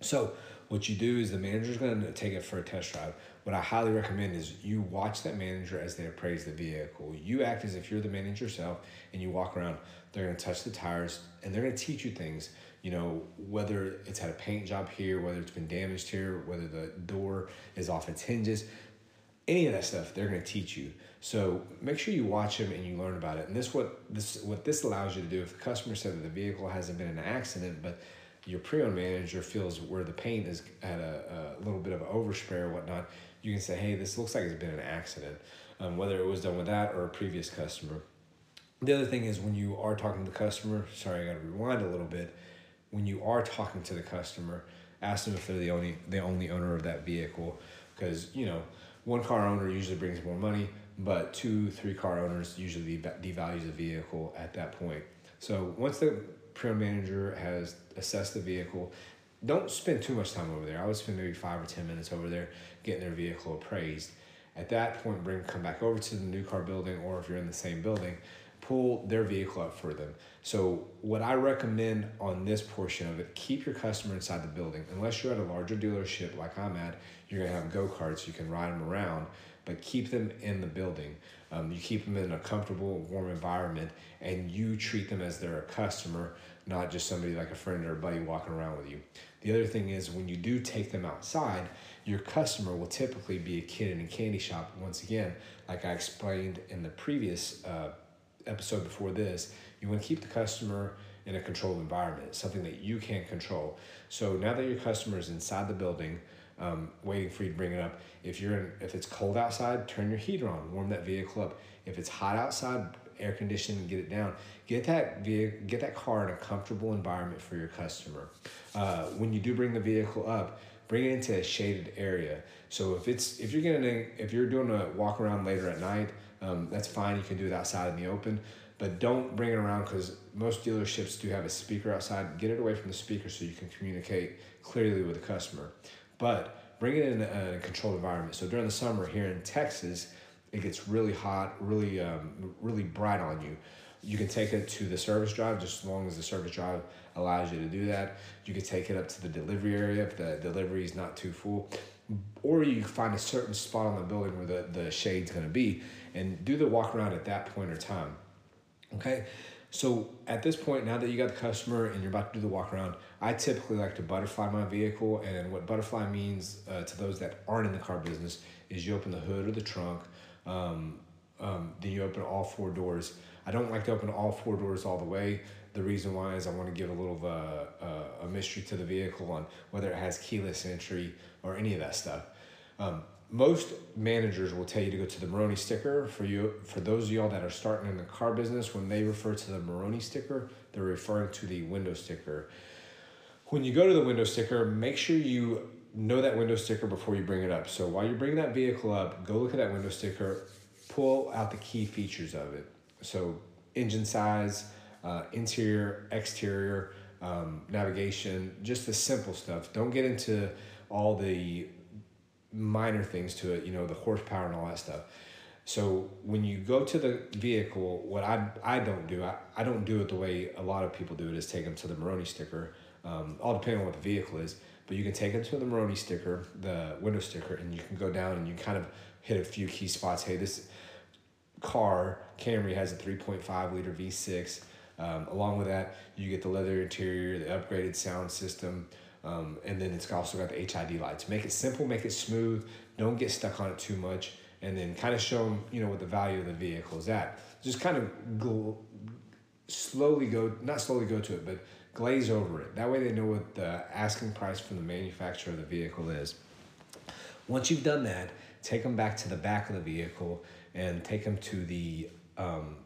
So 0.00 0.34
what 0.68 0.88
you 0.88 0.96
do 0.96 1.18
is 1.18 1.30
the 1.30 1.38
manager's 1.38 1.76
going 1.76 2.00
to 2.00 2.12
take 2.12 2.32
it 2.32 2.44
for 2.44 2.58
a 2.58 2.62
test 2.62 2.92
drive. 2.92 3.14
What 3.44 3.54
I 3.54 3.60
highly 3.60 3.92
recommend 3.92 4.34
is 4.34 4.54
you 4.64 4.82
watch 4.82 5.22
that 5.22 5.38
manager 5.38 5.80
as 5.80 5.96
they 5.96 6.06
appraise 6.06 6.44
the 6.44 6.50
vehicle. 6.50 7.14
You 7.14 7.44
act 7.44 7.64
as 7.64 7.76
if 7.76 7.90
you're 7.90 8.00
the 8.00 8.08
manager 8.08 8.44
yourself 8.44 8.80
and 9.12 9.22
you 9.22 9.30
walk 9.30 9.56
around. 9.56 9.78
They're 10.12 10.24
going 10.24 10.36
to 10.36 10.44
touch 10.44 10.64
the 10.64 10.70
tires 10.70 11.20
and 11.42 11.54
they're 11.54 11.62
going 11.62 11.74
to 11.74 11.84
teach 11.84 12.04
you 12.04 12.10
things. 12.10 12.50
You 12.86 12.92
know, 12.92 13.22
whether 13.36 13.96
it's 14.06 14.20
had 14.20 14.30
a 14.30 14.34
paint 14.34 14.64
job 14.64 14.88
here, 14.88 15.20
whether 15.20 15.40
it's 15.40 15.50
been 15.50 15.66
damaged 15.66 16.08
here, 16.08 16.44
whether 16.46 16.68
the 16.68 16.92
door 17.04 17.48
is 17.74 17.88
off 17.88 18.08
its 18.08 18.22
hinges, 18.22 18.64
any 19.48 19.66
of 19.66 19.72
that 19.72 19.84
stuff, 19.84 20.14
they're 20.14 20.28
going 20.28 20.40
to 20.40 20.46
teach 20.46 20.76
you. 20.76 20.92
So 21.20 21.62
make 21.82 21.98
sure 21.98 22.14
you 22.14 22.24
watch 22.24 22.58
them 22.58 22.70
and 22.70 22.86
you 22.86 22.96
learn 22.96 23.16
about 23.16 23.38
it. 23.38 23.48
And 23.48 23.56
this 23.56 23.74
what 23.74 23.88
this 24.08 24.40
what 24.44 24.64
this 24.64 24.84
allows 24.84 25.16
you 25.16 25.22
to 25.22 25.28
do. 25.28 25.42
If 25.42 25.58
the 25.58 25.64
customer 25.64 25.96
said 25.96 26.12
that 26.12 26.22
the 26.22 26.28
vehicle 26.28 26.68
hasn't 26.68 26.96
been 26.96 27.08
in 27.08 27.18
an 27.18 27.24
accident, 27.24 27.82
but 27.82 27.98
your 28.44 28.60
pre-owned 28.60 28.94
manager 28.94 29.42
feels 29.42 29.80
where 29.80 30.04
the 30.04 30.12
paint 30.12 30.46
is 30.46 30.62
at 30.84 31.00
a, 31.00 31.56
a 31.58 31.64
little 31.64 31.80
bit 31.80 31.92
of 31.92 32.02
overspray 32.02 32.60
or 32.60 32.72
whatnot, 32.72 33.10
you 33.42 33.50
can 33.52 33.60
say, 33.60 33.74
hey, 33.74 33.96
this 33.96 34.16
looks 34.16 34.36
like 34.36 34.44
it's 34.44 34.60
been 34.60 34.70
an 34.70 34.78
accident, 34.78 35.36
um, 35.80 35.96
whether 35.96 36.20
it 36.20 36.26
was 36.26 36.40
done 36.40 36.56
with 36.56 36.66
that 36.66 36.94
or 36.94 37.06
a 37.06 37.08
previous 37.08 37.50
customer. 37.50 38.04
The 38.80 38.92
other 38.92 39.06
thing 39.06 39.24
is 39.24 39.40
when 39.40 39.56
you 39.56 39.76
are 39.76 39.96
talking 39.96 40.24
to 40.24 40.30
the 40.30 40.38
customer, 40.38 40.86
sorry, 40.94 41.22
I 41.22 41.32
got 41.32 41.40
to 41.40 41.48
rewind 41.48 41.82
a 41.82 41.88
little 41.88 42.06
bit. 42.06 42.32
When 42.90 43.06
you 43.06 43.22
are 43.24 43.42
talking 43.42 43.82
to 43.84 43.94
the 43.94 44.02
customer, 44.02 44.64
ask 45.02 45.26
them 45.26 45.34
if 45.34 45.46
they're 45.46 45.58
the 45.58 45.70
only 45.70 45.98
the 46.08 46.20
only 46.20 46.50
owner 46.50 46.74
of 46.74 46.82
that 46.84 47.04
vehicle, 47.04 47.58
because 47.94 48.34
you 48.34 48.46
know 48.46 48.62
one 49.04 49.22
car 49.22 49.46
owner 49.46 49.70
usually 49.70 49.96
brings 49.96 50.24
more 50.24 50.36
money, 50.36 50.68
but 50.98 51.32
two, 51.32 51.70
three 51.70 51.94
car 51.94 52.24
owners 52.24 52.58
usually 52.58 52.98
devalues 52.98 53.62
the 53.62 53.72
vehicle 53.72 54.34
at 54.36 54.54
that 54.54 54.78
point. 54.78 55.02
So 55.38 55.74
once 55.76 55.98
the 55.98 56.18
pre-owned 56.54 56.80
manager 56.80 57.36
has 57.36 57.76
assessed 57.96 58.34
the 58.34 58.40
vehicle, 58.40 58.90
don't 59.44 59.70
spend 59.70 60.02
too 60.02 60.14
much 60.14 60.32
time 60.32 60.50
over 60.54 60.64
there. 60.64 60.82
I 60.82 60.86
would 60.86 60.96
spend 60.96 61.18
maybe 61.18 61.34
five 61.34 61.62
or 61.62 61.66
ten 61.66 61.86
minutes 61.86 62.12
over 62.12 62.28
there 62.28 62.48
getting 62.82 63.02
their 63.02 63.10
vehicle 63.10 63.54
appraised. 63.54 64.10
At 64.56 64.70
that 64.70 65.02
point, 65.04 65.22
bring 65.22 65.42
come 65.42 65.62
back 65.62 65.82
over 65.82 65.98
to 65.98 66.16
the 66.16 66.24
new 66.24 66.42
car 66.42 66.62
building, 66.62 66.98
or 67.00 67.20
if 67.20 67.28
you're 67.28 67.38
in 67.38 67.46
the 67.46 67.52
same 67.52 67.82
building, 67.82 68.16
pull 68.66 69.06
their 69.06 69.24
vehicle 69.24 69.62
up 69.62 69.78
for 69.78 69.94
them. 69.94 70.14
So 70.42 70.86
what 71.02 71.22
I 71.22 71.34
recommend 71.34 72.06
on 72.20 72.44
this 72.44 72.62
portion 72.62 73.08
of 73.08 73.20
it, 73.20 73.34
keep 73.34 73.66
your 73.66 73.74
customer 73.74 74.14
inside 74.14 74.42
the 74.42 74.48
building. 74.48 74.84
Unless 74.92 75.22
you're 75.22 75.32
at 75.32 75.38
a 75.38 75.44
larger 75.44 75.76
dealership 75.76 76.36
like 76.36 76.58
I'm 76.58 76.76
at, 76.76 76.96
you're 77.28 77.44
gonna 77.44 77.60
have 77.60 77.72
go-karts, 77.72 78.26
you 78.26 78.32
can 78.32 78.50
ride 78.50 78.72
them 78.72 78.82
around, 78.82 79.26
but 79.64 79.80
keep 79.82 80.10
them 80.10 80.30
in 80.42 80.60
the 80.60 80.66
building. 80.66 81.16
Um, 81.52 81.70
you 81.70 81.78
keep 81.78 82.04
them 82.04 82.16
in 82.16 82.32
a 82.32 82.38
comfortable, 82.38 82.98
warm 83.10 83.30
environment, 83.30 83.90
and 84.20 84.50
you 84.50 84.76
treat 84.76 85.08
them 85.08 85.20
as 85.20 85.38
they're 85.38 85.58
a 85.58 85.62
customer, 85.62 86.34
not 86.66 86.90
just 86.90 87.08
somebody 87.08 87.34
like 87.34 87.50
a 87.50 87.56
friend 87.56 87.84
or 87.84 87.92
a 87.92 87.96
buddy 87.96 88.18
walking 88.18 88.52
around 88.52 88.78
with 88.78 88.90
you. 88.90 89.00
The 89.42 89.52
other 89.52 89.66
thing 89.66 89.90
is 89.90 90.10
when 90.10 90.28
you 90.28 90.36
do 90.36 90.58
take 90.58 90.90
them 90.90 91.04
outside, 91.04 91.68
your 92.04 92.18
customer 92.18 92.74
will 92.74 92.88
typically 92.88 93.38
be 93.38 93.58
a 93.58 93.62
kid 93.62 93.92
in 93.92 94.04
a 94.04 94.08
candy 94.08 94.38
shop. 94.38 94.72
Once 94.80 95.04
again, 95.04 95.34
like 95.68 95.84
I 95.84 95.92
explained 95.92 96.60
in 96.68 96.82
the 96.82 96.88
previous 96.88 97.64
uh, 97.64 97.92
episode 98.46 98.84
before 98.84 99.10
this, 99.10 99.52
you 99.80 99.88
want 99.88 100.00
to 100.02 100.06
keep 100.06 100.20
the 100.20 100.28
customer 100.28 100.94
in 101.26 101.34
a 101.34 101.40
controlled 101.40 101.78
environment, 101.78 102.34
something 102.34 102.62
that 102.62 102.80
you 102.80 102.98
can't 102.98 103.28
control. 103.28 103.78
So 104.08 104.34
now 104.34 104.54
that 104.54 104.64
your 104.64 104.78
customer 104.78 105.18
is 105.18 105.28
inside 105.28 105.68
the 105.68 105.74
building, 105.74 106.20
um, 106.58 106.90
waiting 107.02 107.30
for 107.30 107.42
you 107.42 107.50
to 107.50 107.56
bring 107.56 107.72
it 107.72 107.80
up. 107.80 108.00
If 108.24 108.40
you're 108.40 108.56
in, 108.56 108.72
if 108.80 108.94
it's 108.94 109.06
cold 109.06 109.36
outside, 109.36 109.88
turn 109.88 110.08
your 110.08 110.18
heater 110.18 110.48
on, 110.48 110.72
warm 110.72 110.88
that 110.90 111.04
vehicle 111.04 111.42
up. 111.42 111.60
If 111.84 111.98
it's 111.98 112.08
hot 112.08 112.36
outside, 112.36 112.86
air 113.18 113.32
condition 113.32 113.76
and 113.76 113.88
get 113.88 113.98
it 113.98 114.10
down. 114.10 114.34
Get 114.66 114.84
that 114.84 115.24
vehicle, 115.24 115.58
get 115.66 115.80
that 115.80 115.94
car 115.94 116.28
in 116.28 116.34
a 116.34 116.36
comfortable 116.36 116.92
environment 116.94 117.40
for 117.40 117.56
your 117.56 117.68
customer. 117.68 118.28
Uh, 118.74 119.04
when 119.18 119.32
you 119.32 119.40
do 119.40 119.54
bring 119.54 119.72
the 119.72 119.80
vehicle 119.80 120.28
up, 120.28 120.60
bring 120.88 121.04
it 121.04 121.12
into 121.12 121.38
a 121.38 121.42
shaded 121.42 121.92
area. 121.96 122.42
So 122.68 122.94
if 122.96 123.08
it's 123.08 123.38
if 123.38 123.52
you're 123.52 123.62
getting 123.62 124.06
if 124.18 124.32
you're 124.32 124.48
doing 124.48 124.70
a 124.70 124.88
walk 124.90 125.20
around 125.20 125.44
later 125.44 125.68
at 125.68 125.80
night, 125.80 126.10
um, 126.46 126.68
that's 126.70 126.88
fine. 126.88 127.16
You 127.16 127.22
can 127.22 127.36
do 127.36 127.46
it 127.46 127.52
outside 127.52 127.90
in 127.90 128.02
the 128.02 128.10
open, 128.10 128.40
but 128.78 128.98
don't 128.98 129.34
bring 129.34 129.50
it 129.50 129.54
around 129.54 129.84
because 129.84 130.16
most 130.34 130.64
dealerships 130.64 131.20
do 131.20 131.28
have 131.30 131.44
a 131.44 131.50
speaker 131.50 131.92
outside. 131.92 132.38
Get 132.38 132.50
it 132.50 132.60
away 132.60 132.74
from 132.74 132.90
the 132.90 132.96
speaker 132.96 133.28
so 133.28 133.44
you 133.44 133.54
can 133.54 133.68
communicate 133.68 134.40
clearly 134.62 135.02
with 135.02 135.14
the 135.14 135.26
customer. 135.26 135.72
But 136.18 136.78
bring 136.78 136.96
it 136.96 137.08
in 137.08 137.22
a, 137.22 137.58
controlled 137.62 137.96
environment. 137.96 138.34
So 138.34 138.46
during 138.46 138.66
the 138.66 138.72
summer 138.72 139.06
here 139.06 139.26
in 139.26 139.42
Texas, 139.42 140.12
it 140.52 140.62
gets 140.62 140.88
really 140.88 141.12
hot, 141.12 141.54
really 141.60 142.00
um, 142.00 142.54
really 142.60 142.82
bright 142.82 143.20
on 143.20 143.40
you. 143.42 143.56
You 144.02 144.16
can 144.16 144.28
take 144.28 144.52
it 144.52 144.68
to 144.68 144.84
the 144.84 144.96
service 144.96 145.32
drive 145.32 145.60
just 145.60 145.82
as 145.82 145.90
long 145.90 146.06
as 146.06 146.16
the 146.16 146.22
service 146.22 146.52
drive 146.52 146.82
allows 147.16 147.52
you 147.52 147.58
to 147.58 147.66
do 147.66 147.86
that. 147.86 148.18
You 148.44 148.54
can 148.54 148.62
take 148.62 148.88
it 148.90 148.96
up 148.96 149.08
to 149.08 149.22
the 149.22 149.28
delivery 149.28 149.74
area 149.74 150.04
if 150.04 150.16
the 150.16 150.38
delivery 150.40 150.84
is 150.84 150.94
not 150.94 151.16
too 151.16 151.32
full. 151.32 151.68
Or 152.42 152.62
you 152.62 152.84
find 152.84 153.14
a 153.14 153.18
certain 153.18 153.54
spot 153.54 153.86
on 153.86 153.96
the 153.96 154.04
building 154.04 154.36
where 154.36 154.46
the, 154.46 154.68
the 154.70 154.90
shade's 154.92 155.32
gonna 155.32 155.48
be 155.48 155.82
and 156.16 156.44
do 156.44 156.56
the 156.56 156.66
walk 156.66 156.94
around 156.94 157.12
at 157.12 157.24
that 157.26 157.46
point 157.54 157.70
or 157.70 157.76
time. 157.76 158.16
Okay, 158.94 159.26
so 159.70 160.08
at 160.26 160.42
this 160.42 160.56
point, 160.56 160.86
now 160.86 160.96
that 160.96 161.10
you 161.10 161.18
got 161.18 161.28
the 161.28 161.34
customer 161.34 161.86
and 161.86 162.02
you're 162.02 162.10
about 162.10 162.32
to 162.32 162.38
do 162.38 162.42
the 162.42 162.48
walk 162.48 162.72
around, 162.72 162.94
I 163.20 163.34
typically 163.34 163.76
like 163.76 163.94
to 163.96 164.02
butterfly 164.02 164.50
my 164.50 164.64
vehicle. 164.64 165.20
And 165.20 165.52
what 165.52 165.66
butterfly 165.66 166.08
means 166.08 166.60
uh, 166.70 166.82
to 166.82 166.98
those 166.98 167.18
that 167.18 167.40
aren't 167.46 167.66
in 167.66 167.72
the 167.72 167.78
car 167.78 167.98
business 167.98 168.38
is 168.70 168.86
you 168.86 168.94
open 168.94 169.10
the 169.10 169.18
hood 169.18 169.46
or 169.46 169.52
the 169.52 169.60
trunk, 169.60 170.00
um, 170.46 171.00
um, 171.38 171.72
then 171.80 171.92
you 171.92 172.02
open 172.02 172.22
all 172.22 172.44
four 172.44 172.70
doors. 172.70 173.14
I 173.46 173.50
don't 173.50 173.70
like 173.70 173.84
to 173.84 173.92
open 173.92 174.08
all 174.08 174.32
four 174.32 174.56
doors 174.56 174.84
all 174.84 174.98
the 174.98 175.04
way. 175.04 175.42
The 175.74 175.82
reason 175.82 176.14
why 176.14 176.36
is 176.36 176.46
I 176.46 176.50
want 176.50 176.68
to 176.68 176.74
give 176.74 176.88
a 176.88 176.94
little 176.94 177.20
a, 177.26 178.24
a 178.24 178.28
mystery 178.28 178.62
to 178.62 178.76
the 178.76 178.84
vehicle 178.84 179.30
on 179.30 179.44
whether 179.72 179.90
it 179.90 179.96
has 179.96 180.16
keyless 180.18 180.64
entry 180.64 181.14
or 181.42 181.56
any 181.56 181.74
of 181.74 181.80
that 181.80 181.94
stuff. 181.94 182.24
Um, 182.78 183.02
most 183.30 183.72
managers 183.96 184.54
will 184.54 184.64
tell 184.64 184.82
you 184.82 184.90
to 184.90 184.98
go 184.98 185.04
to 185.04 185.20
the 185.20 185.26
Monroney 185.26 185.58
sticker. 185.58 186.06
For 186.06 186.24
you, 186.24 186.54
for 186.64 186.80
those 186.80 187.04
of 187.04 187.12
y'all 187.12 187.28
that 187.28 187.42
are 187.42 187.50
starting 187.50 187.90
in 187.90 187.96
the 187.96 188.04
car 188.04 188.32
business, 188.34 188.74
when 188.74 188.88
they 188.88 189.02
refer 189.02 189.34
to 189.34 189.50
the 189.50 189.58
Monroney 189.58 190.00
sticker, 190.00 190.48
they're 190.72 190.84
referring 190.84 191.32
to 191.32 191.46
the 191.46 191.62
window 191.62 191.94
sticker. 191.94 192.48
When 193.46 193.64
you 193.64 193.72
go 193.72 193.86
to 193.86 193.94
the 193.94 194.04
window 194.04 194.24
sticker, 194.24 194.64
make 194.64 194.96
sure 194.96 195.16
you 195.16 195.68
know 195.94 196.20
that 196.20 196.36
window 196.36 196.56
sticker 196.56 196.86
before 196.86 197.16
you 197.16 197.22
bring 197.22 197.42
it 197.42 197.50
up. 197.50 197.68
So 197.68 197.88
while 197.88 198.04
you're 198.04 198.14
bringing 198.14 198.36
that 198.36 198.54
vehicle 198.54 198.92
up, 198.92 199.26
go 199.26 199.34
look 199.34 199.52
at 199.52 199.56
that 199.56 199.72
window 199.72 199.88
sticker, 199.88 200.42
pull 200.88 201.30
out 201.32 201.50
the 201.50 201.56
key 201.58 201.84
features 201.84 202.34
of 202.34 202.54
it. 202.54 202.66
So 203.00 203.40
engine 203.74 204.04
size, 204.04 204.66
uh, 205.02 205.24
interior, 205.32 206.08
exterior, 206.12 206.92
um, 207.22 207.62
navigation, 207.68 208.54
just 208.62 208.86
the 208.86 208.92
simple 208.92 209.34
stuff. 209.34 209.72
Don't 209.72 209.90
get 209.90 210.04
into 210.04 210.50
all 210.90 211.16
the 211.16 211.66
minor 212.56 213.02
things 213.02 213.34
to 213.36 213.52
it, 213.52 213.64
you 213.64 213.72
know, 213.72 213.86
the 213.86 213.94
horsepower 213.94 214.46
and 214.46 214.54
all 214.54 214.66
that 214.66 214.78
stuff. 214.78 215.02
So 215.64 216.10
when 216.22 216.44
you 216.44 216.58
go 216.58 216.84
to 216.84 216.98
the 216.98 217.22
vehicle, 217.36 218.02
what 218.06 218.22
I, 218.22 218.48
I 218.62 218.78
don't 218.78 219.06
do, 219.08 219.24
I, 219.24 219.34
I 219.56 219.64
don't 219.64 219.84
do 219.84 220.00
it 220.00 220.08
the 220.08 220.14
way 220.14 220.50
a 220.56 220.62
lot 220.62 220.84
of 220.84 220.92
people 220.92 221.16
do 221.16 221.28
it 221.28 221.36
is 221.36 221.46
take 221.46 221.64
them 221.64 221.74
to 221.76 221.88
the 221.88 221.94
Monroney 221.94 222.26
sticker, 222.26 222.74
um, 223.04 223.36
all 223.40 223.54
depending 223.54 223.80
on 223.80 223.86
what 223.86 223.94
the 223.94 224.00
vehicle 224.00 224.38
is. 224.38 224.56
But 224.86 224.96
you 224.96 225.02
can 225.02 225.12
take 225.12 225.32
them 225.32 225.42
to 225.42 225.56
the 225.56 225.64
Monroney 225.64 225.96
sticker, 225.96 226.46
the 226.60 226.96
window 227.00 227.18
sticker, 227.18 227.54
and 227.54 227.74
you 227.74 227.82
can 227.82 227.96
go 227.96 228.10
down 228.10 228.36
and 228.36 228.46
you 228.46 228.54
kind 228.54 228.78
of 228.78 228.86
hit 229.22 229.40
a 229.40 229.44
few 229.44 229.66
key 229.66 229.88
spots. 229.88 230.22
Hey, 230.22 230.36
this 230.36 230.68
car, 231.60 232.20
Camry, 232.38 232.74
has 232.74 232.92
a 232.92 232.96
3.5 232.96 233.72
liter 233.74 233.90
V6. 233.90 234.60
Um, 235.00 235.26
along 235.28 235.58
with 235.58 235.66
that, 235.66 235.96
you 236.14 236.30
get 236.30 236.42
the 236.42 236.48
leather 236.48 236.80
interior, 236.80 237.38
the 237.40 237.46
upgraded 237.46 237.96
sound 237.96 238.30
system, 238.30 238.88
um, 239.26 239.58
and 239.64 239.82
then 239.82 239.90
it's 239.90 240.10
also 240.12 240.38
got 240.38 240.50
the 240.50 240.54
HID 240.54 241.00
lights. 241.00 241.28
Make 241.28 241.44
it 241.44 241.52
simple, 241.52 241.84
make 241.84 242.04
it 242.04 242.12
smooth. 242.12 242.66
Don't 242.96 243.18
get 243.18 243.30
stuck 243.30 243.60
on 243.60 243.70
it 243.70 243.78
too 243.78 243.96
much, 243.96 244.34
and 244.62 244.76
then 244.78 244.94
kind 244.94 245.14
of 245.14 245.20
show 245.20 245.44
them, 245.44 245.64
you 245.72 245.82
know, 245.82 245.88
what 245.88 245.98
the 245.98 246.06
value 246.06 246.38
of 246.38 246.46
the 246.46 246.52
vehicle 246.52 246.98
is 246.98 247.08
at. 247.08 247.38
Just 247.60 247.80
kind 247.80 247.96
of 247.96 248.38
go, 248.38 248.78
slowly 249.66 250.26
go, 250.26 250.52
not 250.62 250.80
slowly 250.80 251.06
go 251.06 251.18
to 251.18 251.34
it, 251.34 251.44
but 251.44 251.58
glaze 251.92 252.30
over 252.30 252.60
it. 252.60 252.76
That 252.76 252.90
way 252.90 253.02
they 253.02 253.10
know 253.10 253.26
what 253.26 253.56
the 253.56 253.84
asking 253.92 254.32
price 254.32 254.60
from 254.60 254.76
the 254.76 254.82
manufacturer 254.84 255.52
of 255.52 255.58
the 255.58 255.66
vehicle 255.66 256.08
is. 256.10 256.36
Once 257.48 257.70
you've 257.70 257.84
done 257.84 258.04
that, 258.04 258.30
take 258.62 258.84
them 258.84 258.94
back 258.94 259.16
to 259.16 259.28
the 259.28 259.36
back 259.36 259.68
of 259.70 259.74
the 259.74 259.80
vehicle 259.80 260.44
and 260.74 261.02
take 261.02 261.24
them 261.24 261.36
to 261.38 261.64
the 261.64 262.08
um, 262.38 262.76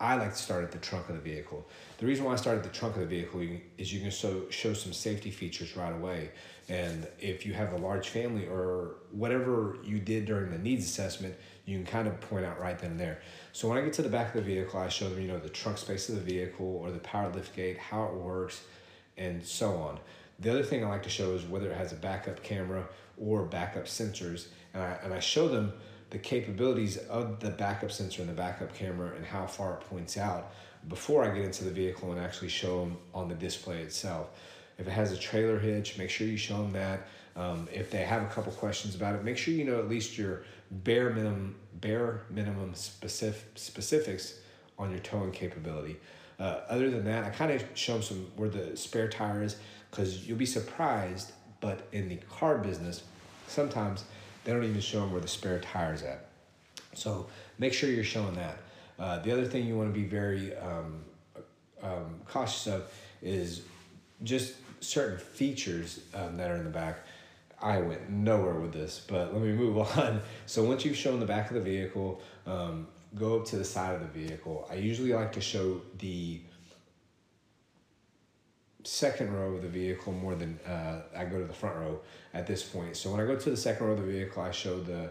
I 0.00 0.16
like 0.16 0.32
to 0.32 0.38
start 0.38 0.64
at 0.64 0.72
the 0.72 0.78
trunk 0.78 1.08
of 1.08 1.14
the 1.14 1.20
vehicle. 1.20 1.66
The 1.98 2.06
reason 2.06 2.24
why 2.24 2.32
I 2.32 2.36
start 2.36 2.58
at 2.58 2.64
the 2.64 2.70
trunk 2.70 2.96
of 2.96 3.02
the 3.02 3.06
vehicle 3.06 3.40
is 3.78 3.92
you 3.92 4.00
can 4.00 4.10
show, 4.10 4.50
show 4.50 4.74
some 4.74 4.92
safety 4.92 5.30
features 5.30 5.76
right 5.76 5.92
away. 5.92 6.30
And 6.68 7.06
if 7.20 7.46
you 7.46 7.52
have 7.52 7.72
a 7.72 7.76
large 7.76 8.08
family 8.08 8.46
or 8.46 8.96
whatever 9.12 9.78
you 9.84 10.00
did 10.00 10.26
during 10.26 10.50
the 10.50 10.58
needs 10.58 10.84
assessment, 10.84 11.36
you 11.64 11.76
can 11.76 11.86
kind 11.86 12.08
of 12.08 12.20
point 12.20 12.44
out 12.44 12.60
right 12.60 12.78
then 12.78 12.92
and 12.92 13.00
there. 13.00 13.20
So 13.52 13.68
when 13.68 13.78
I 13.78 13.82
get 13.82 13.92
to 13.94 14.02
the 14.02 14.08
back 14.08 14.34
of 14.34 14.44
the 14.44 14.54
vehicle, 14.54 14.80
I 14.80 14.88
show 14.88 15.08
them, 15.08 15.20
you 15.20 15.28
know, 15.28 15.38
the 15.38 15.48
trunk 15.48 15.78
space 15.78 16.08
of 16.08 16.16
the 16.16 16.20
vehicle 16.20 16.66
or 16.66 16.90
the 16.90 16.98
power 16.98 17.30
lift 17.30 17.54
gate, 17.54 17.78
how 17.78 18.04
it 18.06 18.14
works, 18.14 18.62
and 19.16 19.46
so 19.46 19.76
on. 19.76 20.00
The 20.40 20.50
other 20.50 20.64
thing 20.64 20.84
I 20.84 20.88
like 20.88 21.04
to 21.04 21.10
show 21.10 21.32
is 21.34 21.44
whether 21.44 21.70
it 21.70 21.76
has 21.76 21.92
a 21.92 21.96
backup 21.96 22.42
camera 22.42 22.88
or 23.16 23.44
backup 23.44 23.84
sensors. 23.84 24.48
And 24.72 24.82
I, 24.82 24.98
and 25.04 25.14
I 25.14 25.20
show 25.20 25.46
them 25.48 25.72
the 26.14 26.20
capabilities 26.20 26.96
of 26.96 27.40
the 27.40 27.50
backup 27.50 27.90
sensor 27.90 28.22
and 28.22 28.30
the 28.30 28.34
backup 28.34 28.72
camera 28.72 29.16
and 29.16 29.26
how 29.26 29.44
far 29.46 29.74
it 29.74 29.80
points 29.80 30.16
out 30.16 30.52
before 30.86 31.24
I 31.24 31.34
get 31.34 31.44
into 31.44 31.64
the 31.64 31.72
vehicle 31.72 32.12
and 32.12 32.20
actually 32.20 32.50
show 32.50 32.78
them 32.78 32.98
on 33.12 33.28
the 33.28 33.34
display 33.34 33.80
itself. 33.80 34.28
If 34.78 34.86
it 34.86 34.92
has 34.92 35.10
a 35.10 35.16
trailer 35.16 35.58
hitch, 35.58 35.98
make 35.98 36.10
sure 36.10 36.28
you 36.28 36.36
show 36.36 36.58
them 36.58 36.72
that. 36.74 37.08
Um, 37.34 37.68
if 37.72 37.90
they 37.90 38.04
have 38.04 38.22
a 38.22 38.26
couple 38.26 38.52
questions 38.52 38.94
about 38.94 39.16
it, 39.16 39.24
make 39.24 39.36
sure 39.36 39.52
you 39.54 39.64
know 39.64 39.80
at 39.80 39.88
least 39.88 40.16
your 40.16 40.44
bare 40.70 41.10
minimum 41.10 41.56
bare 41.80 42.22
minimum 42.30 42.74
specific 42.74 43.50
specifics 43.56 44.38
on 44.78 44.92
your 44.92 45.00
towing 45.00 45.32
capability. 45.32 45.96
Uh, 46.38 46.60
other 46.68 46.90
than 46.90 47.04
that, 47.06 47.24
I 47.24 47.30
kind 47.30 47.50
of 47.50 47.64
show 47.74 47.94
them 47.94 48.02
some 48.02 48.26
where 48.36 48.48
the 48.48 48.76
spare 48.76 49.08
tire 49.08 49.42
is 49.42 49.56
because 49.90 50.28
you'll 50.28 50.38
be 50.38 50.46
surprised. 50.46 51.32
But 51.60 51.88
in 51.90 52.08
the 52.08 52.18
car 52.30 52.58
business, 52.58 53.02
sometimes 53.48 54.04
they 54.44 54.52
don't 54.52 54.64
even 54.64 54.80
show 54.80 55.00
them 55.00 55.12
where 55.12 55.20
the 55.20 55.28
spare 55.28 55.58
tire's 55.60 56.02
at. 56.02 56.28
So 56.94 57.26
make 57.58 57.72
sure 57.72 57.90
you're 57.90 58.04
showing 58.04 58.34
that. 58.34 58.58
Uh, 58.98 59.18
the 59.20 59.32
other 59.32 59.44
thing 59.44 59.66
you 59.66 59.76
want 59.76 59.92
to 59.92 59.98
be 59.98 60.06
very 60.06 60.54
um, 60.56 61.02
um, 61.82 62.20
cautious 62.26 62.66
of 62.66 62.92
is 63.22 63.62
just 64.22 64.54
certain 64.80 65.18
features 65.18 66.00
um, 66.14 66.36
that 66.36 66.50
are 66.50 66.56
in 66.56 66.64
the 66.64 66.70
back. 66.70 66.98
I 67.60 67.78
went 67.78 68.10
nowhere 68.10 68.54
with 68.54 68.72
this, 68.72 69.04
but 69.08 69.32
let 69.32 69.42
me 69.42 69.52
move 69.52 69.78
on. 69.98 70.20
So 70.46 70.64
once 70.64 70.84
you've 70.84 70.96
shown 70.96 71.20
the 71.20 71.26
back 71.26 71.48
of 71.48 71.54
the 71.54 71.62
vehicle, 71.62 72.20
um, 72.46 72.86
go 73.14 73.40
up 73.40 73.46
to 73.46 73.56
the 73.56 73.64
side 73.64 73.94
of 73.94 74.00
the 74.00 74.26
vehicle. 74.26 74.68
I 74.70 74.74
usually 74.74 75.12
like 75.12 75.32
to 75.32 75.40
show 75.40 75.80
the 75.98 76.40
second 78.84 79.34
row 79.34 79.54
of 79.54 79.62
the 79.62 79.68
vehicle 79.68 80.12
more 80.12 80.34
than 80.34 80.58
uh, 80.66 81.02
I 81.16 81.24
go 81.24 81.38
to 81.38 81.44
the 81.44 81.54
front 81.54 81.76
row 81.76 82.00
at 82.32 82.46
this 82.46 82.62
point. 82.62 82.96
So 82.96 83.10
when 83.10 83.20
I 83.20 83.26
go 83.26 83.36
to 83.36 83.50
the 83.50 83.56
second 83.56 83.86
row 83.86 83.92
of 83.92 84.00
the 84.00 84.06
vehicle, 84.06 84.42
I 84.42 84.50
show 84.50 84.80
the 84.80 85.10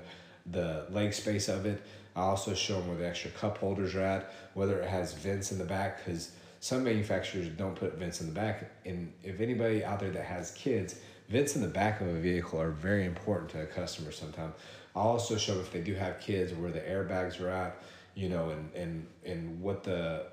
the 0.51 0.85
leg 0.89 1.13
space 1.13 1.47
of 1.47 1.65
it. 1.65 1.81
I 2.15 2.21
also 2.21 2.53
show 2.53 2.79
them 2.79 2.89
where 2.89 2.97
the 2.97 3.07
extra 3.07 3.31
cup 3.31 3.57
holders 3.57 3.95
are 3.95 4.01
at, 4.01 4.33
whether 4.53 4.79
it 4.79 4.89
has 4.89 5.13
vents 5.13 5.51
in 5.51 5.57
the 5.57 5.63
back, 5.65 6.03
because 6.03 6.31
some 6.59 6.83
manufacturers 6.83 7.47
don't 7.47 7.75
put 7.75 7.97
vents 7.97 8.21
in 8.21 8.27
the 8.27 8.33
back. 8.33 8.71
And 8.85 9.11
if 9.23 9.39
anybody 9.39 9.83
out 9.83 9.99
there 9.99 10.11
that 10.11 10.25
has 10.25 10.51
kids, 10.51 10.95
vents 11.29 11.55
in 11.55 11.61
the 11.61 11.67
back 11.67 12.01
of 12.01 12.07
a 12.07 12.19
vehicle 12.19 12.61
are 12.61 12.71
very 12.71 13.05
important 13.05 13.49
to 13.51 13.61
a 13.61 13.65
customer 13.65 14.11
sometimes. 14.11 14.53
I 14.95 14.99
also 14.99 15.37
show 15.37 15.59
if 15.59 15.71
they 15.71 15.81
do 15.81 15.95
have 15.95 16.19
kids 16.19 16.53
where 16.53 16.71
the 16.71 16.81
airbags 16.81 17.41
are 17.41 17.49
at, 17.49 17.81
you 18.15 18.29
know, 18.29 18.49
and 18.49 18.71
and 18.73 19.07
and 19.25 19.61
what 19.61 19.83
the 19.83 20.25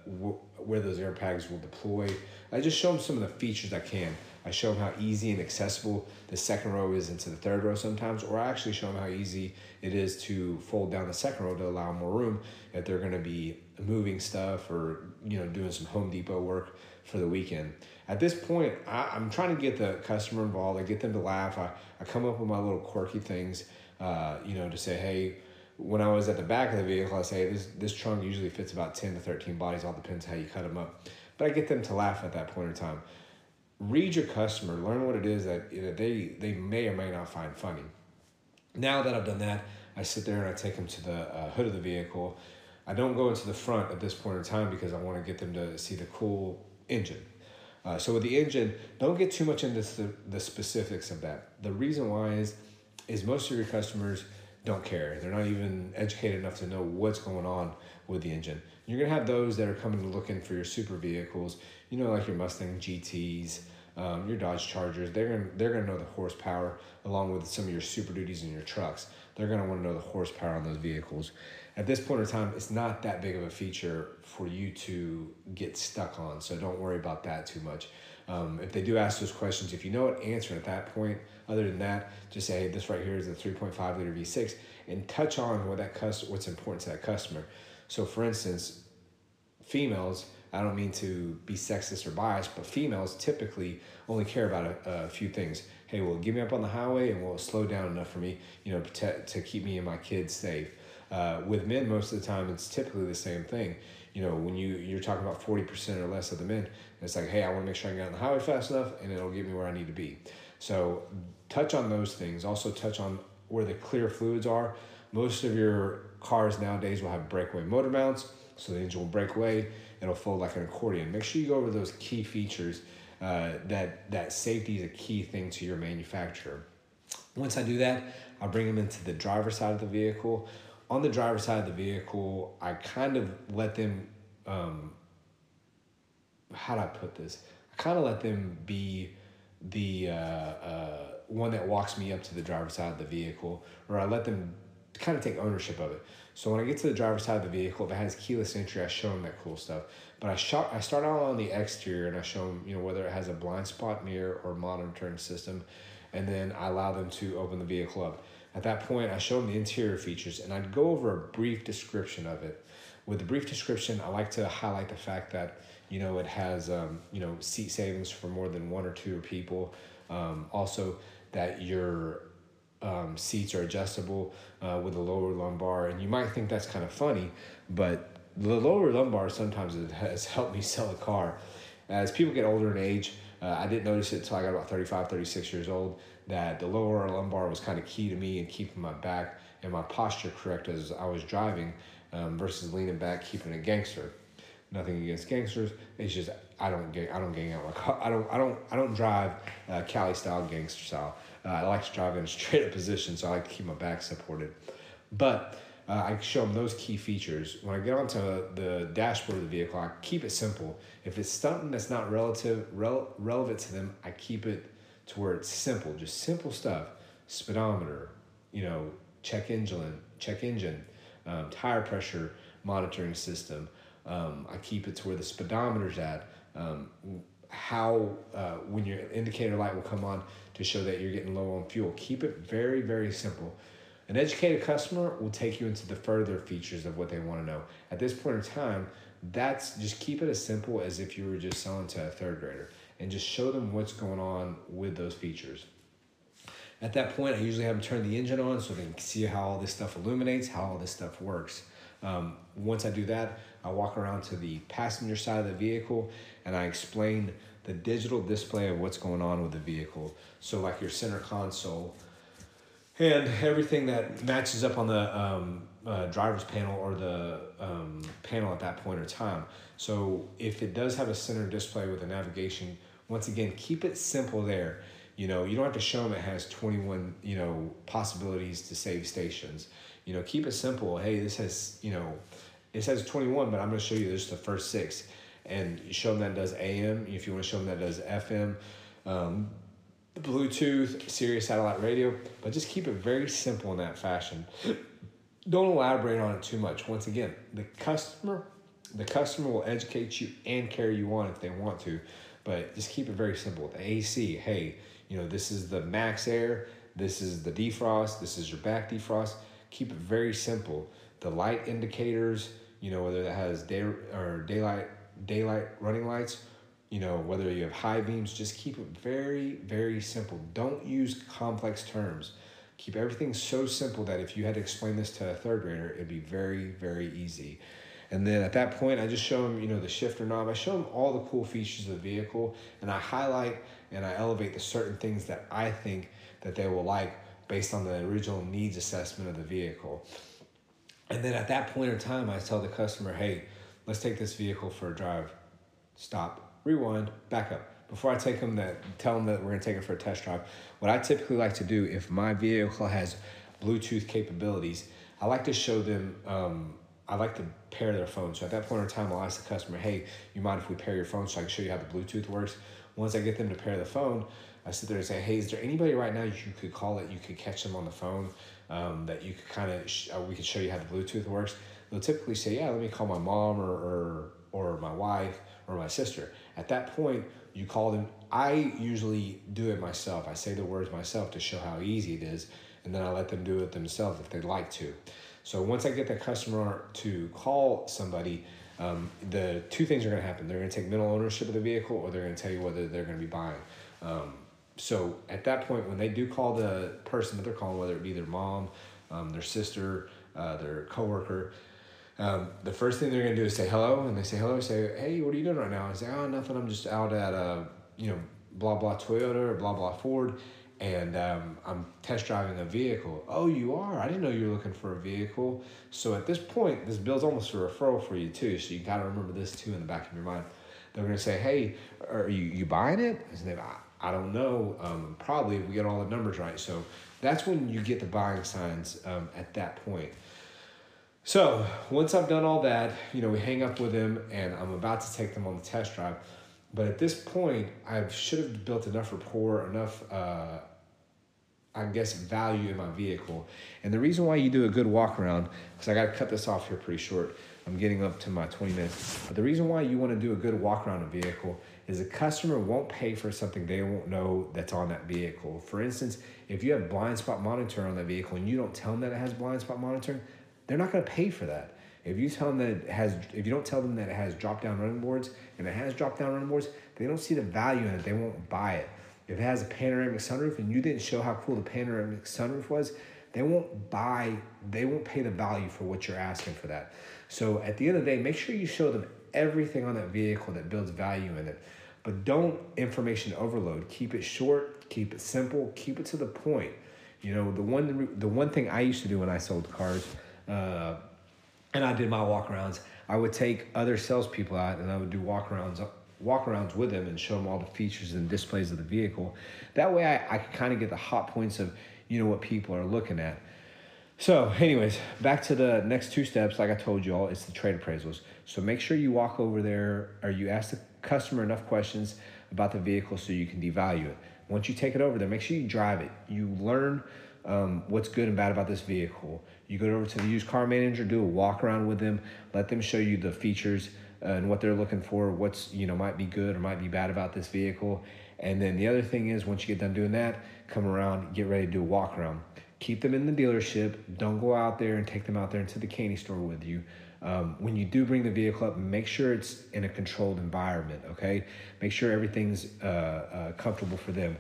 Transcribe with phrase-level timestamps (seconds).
[0.58, 2.10] where those airbags will deploy.
[2.52, 4.16] I just show them some of the features I can.
[4.44, 7.74] I show them how easy and accessible the second row is into the third row
[7.74, 11.44] sometimes, or I actually show them how easy it is to fold down the second
[11.44, 12.40] row to allow more room
[12.72, 16.76] if they're going to be moving stuff or you know doing some Home Depot work
[17.04, 17.74] for the weekend.
[18.08, 20.80] At this point, I, am trying to get the customer involved.
[20.80, 21.58] I get them to laugh.
[21.58, 21.70] I,
[22.00, 23.64] I come up with my little quirky things,
[24.00, 25.36] uh, you know, to say, hey,
[25.82, 28.50] when I was at the back of the vehicle, I say this this trunk usually
[28.50, 29.84] fits about ten to thirteen bodies.
[29.84, 31.08] All depends how you cut them up,
[31.38, 33.02] but I get them to laugh at that point in time.
[33.78, 37.28] Read your customer, learn what it is that know, they they may or may not
[37.28, 37.82] find funny.
[38.74, 39.64] Now that I've done that,
[39.96, 42.36] I sit there and I take them to the uh, hood of the vehicle.
[42.86, 45.24] I don't go into the front at this point in time because I want to
[45.24, 47.24] get them to see the cool engine.
[47.84, 51.48] Uh, so with the engine, don't get too much into the, the specifics of that.
[51.62, 52.54] The reason why is
[53.08, 54.24] is most of your customers
[54.64, 55.18] don't care.
[55.20, 57.72] They're not even educated enough to know what's going on
[58.06, 58.60] with the engine.
[58.86, 61.56] You're gonna have those that are coming looking for your super vehicles,
[61.88, 63.60] you know, like your Mustang GTs,
[63.96, 65.10] um, your Dodge Chargers.
[65.12, 68.52] They're gonna they're gonna know the horsepower along with some of your Super Duties and
[68.52, 69.06] your trucks.
[69.34, 71.32] They're gonna want to know the horsepower on those vehicles.
[71.80, 75.32] At this point in time, it's not that big of a feature for you to
[75.54, 77.88] get stuck on, so don't worry about that too much.
[78.28, 81.16] Um, if they do ask those questions, if you know what answer at that point,
[81.48, 84.56] other than that, just say, hey, this right here is a 3.5 liter V6
[84.88, 87.46] and touch on what that cus- what's important to that customer.
[87.88, 88.82] So for instance,
[89.64, 94.66] females, I don't mean to be sexist or biased, but females typically only care about
[94.66, 95.62] a, a few things.
[95.86, 98.38] Hey, well, get me up on the highway and will slow down enough for me,
[98.64, 100.68] you know, to, to keep me and my kids safe.
[101.10, 103.76] Uh, with men, most of the time, it's typically the same thing.
[104.14, 106.68] You know, when you you're talking about forty percent or less of the men,
[107.02, 108.92] it's like, hey, I want to make sure I get on the highway fast enough,
[109.02, 110.18] and it'll get me where I need to be.
[110.58, 111.02] So
[111.48, 112.44] touch on those things.
[112.44, 114.76] Also touch on where the clear fluids are.
[115.12, 119.34] Most of your cars nowadays will have breakaway motor mounts, so the engine will break
[119.34, 119.68] away.
[120.00, 121.10] It'll fold like an accordion.
[121.10, 122.82] Make sure you go over those key features.
[123.20, 126.64] Uh, that that safety is a key thing to your manufacturer.
[127.36, 128.02] Once I do that,
[128.40, 130.48] I'll bring them into the driver side of the vehicle.
[130.90, 134.08] On the driver's side of the vehicle, I kind of let them.
[134.46, 134.92] Um,
[136.52, 137.38] how do I put this?
[137.72, 139.10] I kind of let them be
[139.70, 143.64] the uh, uh, one that walks me up to the driver's side of the vehicle,
[143.88, 144.52] or I let them
[144.94, 146.02] kind of take ownership of it.
[146.34, 148.56] So when I get to the driver's side of the vehicle, if it has keyless
[148.56, 149.82] entry, I show them that cool stuff.
[150.20, 152.82] But I shot, I start out on the exterior and I show them, you know,
[152.82, 155.64] whether it has a blind spot mirror or monitoring system,
[156.12, 158.22] and then I allow them to open the vehicle up.
[158.54, 161.64] At that point, I show them the interior features and I'd go over a brief
[161.64, 162.64] description of it.
[163.06, 166.70] With the brief description, I like to highlight the fact that you know, it has
[166.70, 169.74] um, you know seat savings for more than one or two people.
[170.08, 170.96] Um, also,
[171.32, 172.22] that your
[172.80, 176.84] um, seats are adjustable uh, with a lower lumbar, and you might think that's kind
[176.84, 177.30] of funny,
[177.68, 181.38] but the lower lumbar sometimes has helped me sell a car.
[181.88, 184.68] as people get older in age, uh, I didn't notice it until I got about
[184.68, 188.48] 35, 36 years old that the lower lumbar was kind of key to me and
[188.48, 191.72] keeping my back and my posture correct as I was driving
[192.12, 194.12] um, versus leaning back, keeping a gangster.
[194.72, 195.72] Nothing against gangsters.
[195.98, 196.30] It's just
[196.60, 197.98] I don't get I don't gang out my car.
[198.00, 199.32] I don't I don't I don't drive
[199.68, 201.16] uh, Cali style gangster style.
[201.44, 203.66] Uh, I like to drive in a straight up position, so I like to keep
[203.66, 204.54] my back supported.
[205.10, 205.58] But
[205.90, 207.56] uh, I show them those key features.
[207.62, 208.20] When I get onto
[208.54, 210.78] the dashboard of the vehicle, I keep it simple.
[211.04, 214.70] If it's something that's not relative rel- relevant to them, I keep it
[215.06, 216.86] to where it's simple, just simple stuff.
[217.26, 218.10] Speedometer,
[218.52, 218.88] you know,
[219.22, 220.84] check engine, check engine,
[221.26, 223.68] um, tire pressure monitoring system.
[224.06, 226.28] Um, I keep it to where the speedometer's at.
[226.54, 226.90] Um,
[227.48, 230.22] how uh, when your indicator light will come on
[230.54, 231.92] to show that you're getting low on fuel.
[231.96, 233.56] Keep it very very simple.
[234.10, 237.46] An educated customer will take you into the further features of what they want to
[237.46, 237.62] know.
[237.92, 238.88] At this point in time,
[239.30, 242.40] that's just keep it as simple as if you were just selling to a third
[242.40, 245.64] grader and just show them what's going on with those features.
[246.82, 249.22] At that point, I usually have them turn the engine on so they can see
[249.26, 251.62] how all this stuff illuminates, how all this stuff works.
[252.02, 256.10] Um, once I do that, I walk around to the passenger side of the vehicle
[256.44, 260.16] and I explain the digital display of what's going on with the vehicle.
[260.40, 261.94] So, like your center console
[263.00, 268.52] and everything that matches up on the um, uh, driver's panel or the um, panel
[268.52, 269.44] at that point in time.
[269.78, 272.76] So, if it does have a center display with a navigation,
[273.08, 274.82] once again, keep it simple there.
[275.16, 278.76] You know, you don't have to show them it has 21, you know, possibilities to
[278.76, 279.68] save stations.
[280.04, 280.98] You know, keep it simple.
[280.98, 282.18] Hey, this has, you know,
[282.72, 285.04] it says 21, but I'm going to show you just the first six.
[285.46, 287.06] And show them that does AM.
[287.08, 288.56] If you want to show them that does FM,
[289.06, 289.50] um,
[290.22, 294.46] Bluetooth, Sirius satellite radio, but just keep it very simple in that fashion.
[295.48, 296.86] Don't elaborate on it too much.
[296.88, 298.44] Once again, the customer,
[298.94, 302.00] the customer will educate you and carry you on if they want to,
[302.44, 303.68] but just keep it very simple.
[303.68, 304.76] The AC, hey,
[305.08, 308.90] you know, this is the max air, this is the defrost, this is your back
[308.90, 309.34] defrost.
[309.70, 310.88] Keep it very simple.
[311.20, 314.88] The light indicators, you know, whether that has day or daylight
[315.26, 316.42] daylight running lights,
[316.90, 320.40] you know, whether you have high beams, just keep it very, very simple.
[320.54, 322.32] Don't use complex terms.
[322.78, 325.90] Keep everything so simple that if you had to explain this to a third grader,
[325.90, 327.60] it'd be very, very easy.
[328.10, 330.48] And then at that point, I just show them, you know, the shifter knob.
[330.48, 334.14] I show them all the cool features of the vehicle, and I highlight and I
[334.14, 337.14] elevate the certain things that I think that they will like
[337.46, 340.04] based on the original needs assessment of the vehicle.
[341.08, 343.44] And then at that point in time, I tell the customer, hey,
[343.86, 345.32] let's take this vehicle for a drive.
[345.96, 347.62] Stop, rewind, back up.
[347.88, 350.24] Before I take them that, tell them that we're gonna take it for a test
[350.24, 350.42] drive.
[350.78, 353.16] What I typically like to do, if my vehicle has
[353.60, 354.86] Bluetooth capabilities,
[355.20, 356.16] I like to show them.
[356.26, 356.74] Um,
[357.08, 357.42] I like to
[357.72, 358.34] pair their phone.
[358.34, 360.76] So at that point in time, I'll ask the customer, "Hey, you mind if we
[360.76, 362.56] pair your phone so I can show you how the Bluetooth works?"
[362.94, 364.24] Once I get them to pair the phone,
[364.64, 367.10] I sit there and say, "Hey, is there anybody right now you could call that
[367.10, 368.30] you could catch them on the phone
[368.68, 371.26] um, that you could kind of sh- uh, we could show you how the Bluetooth
[371.26, 371.56] works?"
[371.90, 375.76] They'll typically say, "Yeah, let me call my mom or or or my wife or
[375.76, 378.06] my sister." At that point, you call them.
[378.32, 380.28] I usually do it myself.
[380.28, 382.46] I say the words myself to show how easy it is,
[382.84, 384.92] and then I let them do it themselves if they'd like to.
[385.42, 388.44] So once I get that customer to call somebody,
[388.78, 390.48] um, the two things are going to happen.
[390.48, 392.60] They're going to take mental ownership of the vehicle, or they're going to tell you
[392.60, 393.60] whether they're going to be buying.
[394.02, 394.34] Um,
[394.76, 398.02] so at that point, when they do call the person that they're calling, whether it
[398.02, 398.68] be their mom,
[399.10, 401.52] um, their sister, uh, their coworker,
[402.20, 404.60] um, the first thing they're gonna do is say hello, and they say hello.
[404.60, 405.86] Say, hey, what are you doing right now?
[405.86, 406.54] I say, oh, nothing.
[406.54, 407.64] I'm just out at uh,
[407.96, 408.18] you know,
[408.52, 410.34] blah blah Toyota or blah blah Ford,
[410.80, 413.24] and um, I'm test driving a vehicle.
[413.26, 413.98] Oh, you are?
[413.98, 415.64] I didn't know you were looking for a vehicle.
[415.90, 418.58] So at this point, this bill's almost a referral for you too.
[418.58, 420.44] So you gotta remember this too in the back of your mind.
[420.92, 423.26] They're gonna say, hey, are you you buying it?
[423.32, 423.56] I say,
[424.02, 424.76] I don't know.
[424.80, 426.60] Um, probably if we get all the numbers right.
[426.60, 426.84] So
[427.22, 430.10] that's when you get the buying signs um, at that point.
[431.24, 434.72] So once I've done all that, you know, we hang up with them and I'm
[434.72, 436.16] about to take them on the test drive.
[436.72, 440.58] But at this point, I should have built enough rapport, enough, uh,
[441.74, 443.46] I guess, value in my vehicle.
[443.84, 446.30] And the reason why you do a good walk around, because I got to cut
[446.30, 447.36] this off here pretty short.
[447.66, 449.20] I'm getting up to my 20 minutes.
[449.26, 452.00] But the reason why you want to do a good walk around a vehicle is
[452.00, 455.60] a customer won't pay for something they won't know that's on that vehicle.
[455.60, 458.92] For instance, if you have blind spot monitor on that vehicle and you don't tell
[458.92, 460.20] them that it has blind spot monitoring,
[460.70, 461.74] they're not going to pay for that.
[462.04, 464.36] If you tell them that it has, if you don't tell them that it has
[464.36, 467.42] drop down running boards and it has drop down running boards, they don't see the
[467.42, 468.04] value in it.
[468.04, 468.88] They won't buy it.
[469.26, 472.70] If it has a panoramic sunroof and you didn't show how cool the panoramic sunroof
[472.70, 472.92] was,
[473.32, 474.36] they won't buy,
[474.70, 476.92] they won't pay the value for what you're asking for that.
[477.26, 480.10] So at the end of the day, make sure you show them everything on that
[480.10, 481.60] vehicle that builds value in it.
[482.02, 483.88] but don't information overload.
[483.88, 486.72] Keep it short, keep it simple, keep it to the point.
[487.22, 490.06] You know, the one the one thing I used to do when I sold cars,
[490.48, 490.96] uh,
[491.74, 495.20] and I did my walkarounds, I would take other salespeople out and I would do
[495.20, 495.80] walkarounds
[496.24, 499.34] walkarounds with them and show them all the features and displays of the vehicle.
[499.74, 501.74] That way, I, I could kind of get the hot points of
[502.08, 503.40] you know what people are looking at.
[504.18, 506.58] So, anyways, back to the next two steps.
[506.58, 508.20] Like I told you all, it's the trade appraisals.
[508.44, 512.16] So make sure you walk over there or you ask the customer enough questions
[512.52, 514.16] about the vehicle so you can devalue it.
[514.48, 516.10] Once you take it over there, make sure you drive it.
[516.28, 517.02] You learn
[517.44, 519.42] um, what's good and bad about this vehicle.
[519.68, 522.20] You go over to the used car manager, do a walk around with them,
[522.54, 523.90] let them show you the features
[524.22, 527.10] and what they're looking for, what's you know might be good or might be bad
[527.10, 528.02] about this vehicle.
[528.38, 531.46] And then the other thing is, once you get done doing that, come around, get
[531.46, 532.40] ready to do a walk around.
[532.78, 533.96] Keep them in the dealership.
[534.16, 536.82] Don't go out there and take them out there into the candy store with you.
[537.22, 541.02] Um, when you do bring the vehicle up, make sure it's in a controlled environment,
[541.10, 541.44] okay?
[541.82, 544.38] Make sure everything's uh, uh, comfortable for them.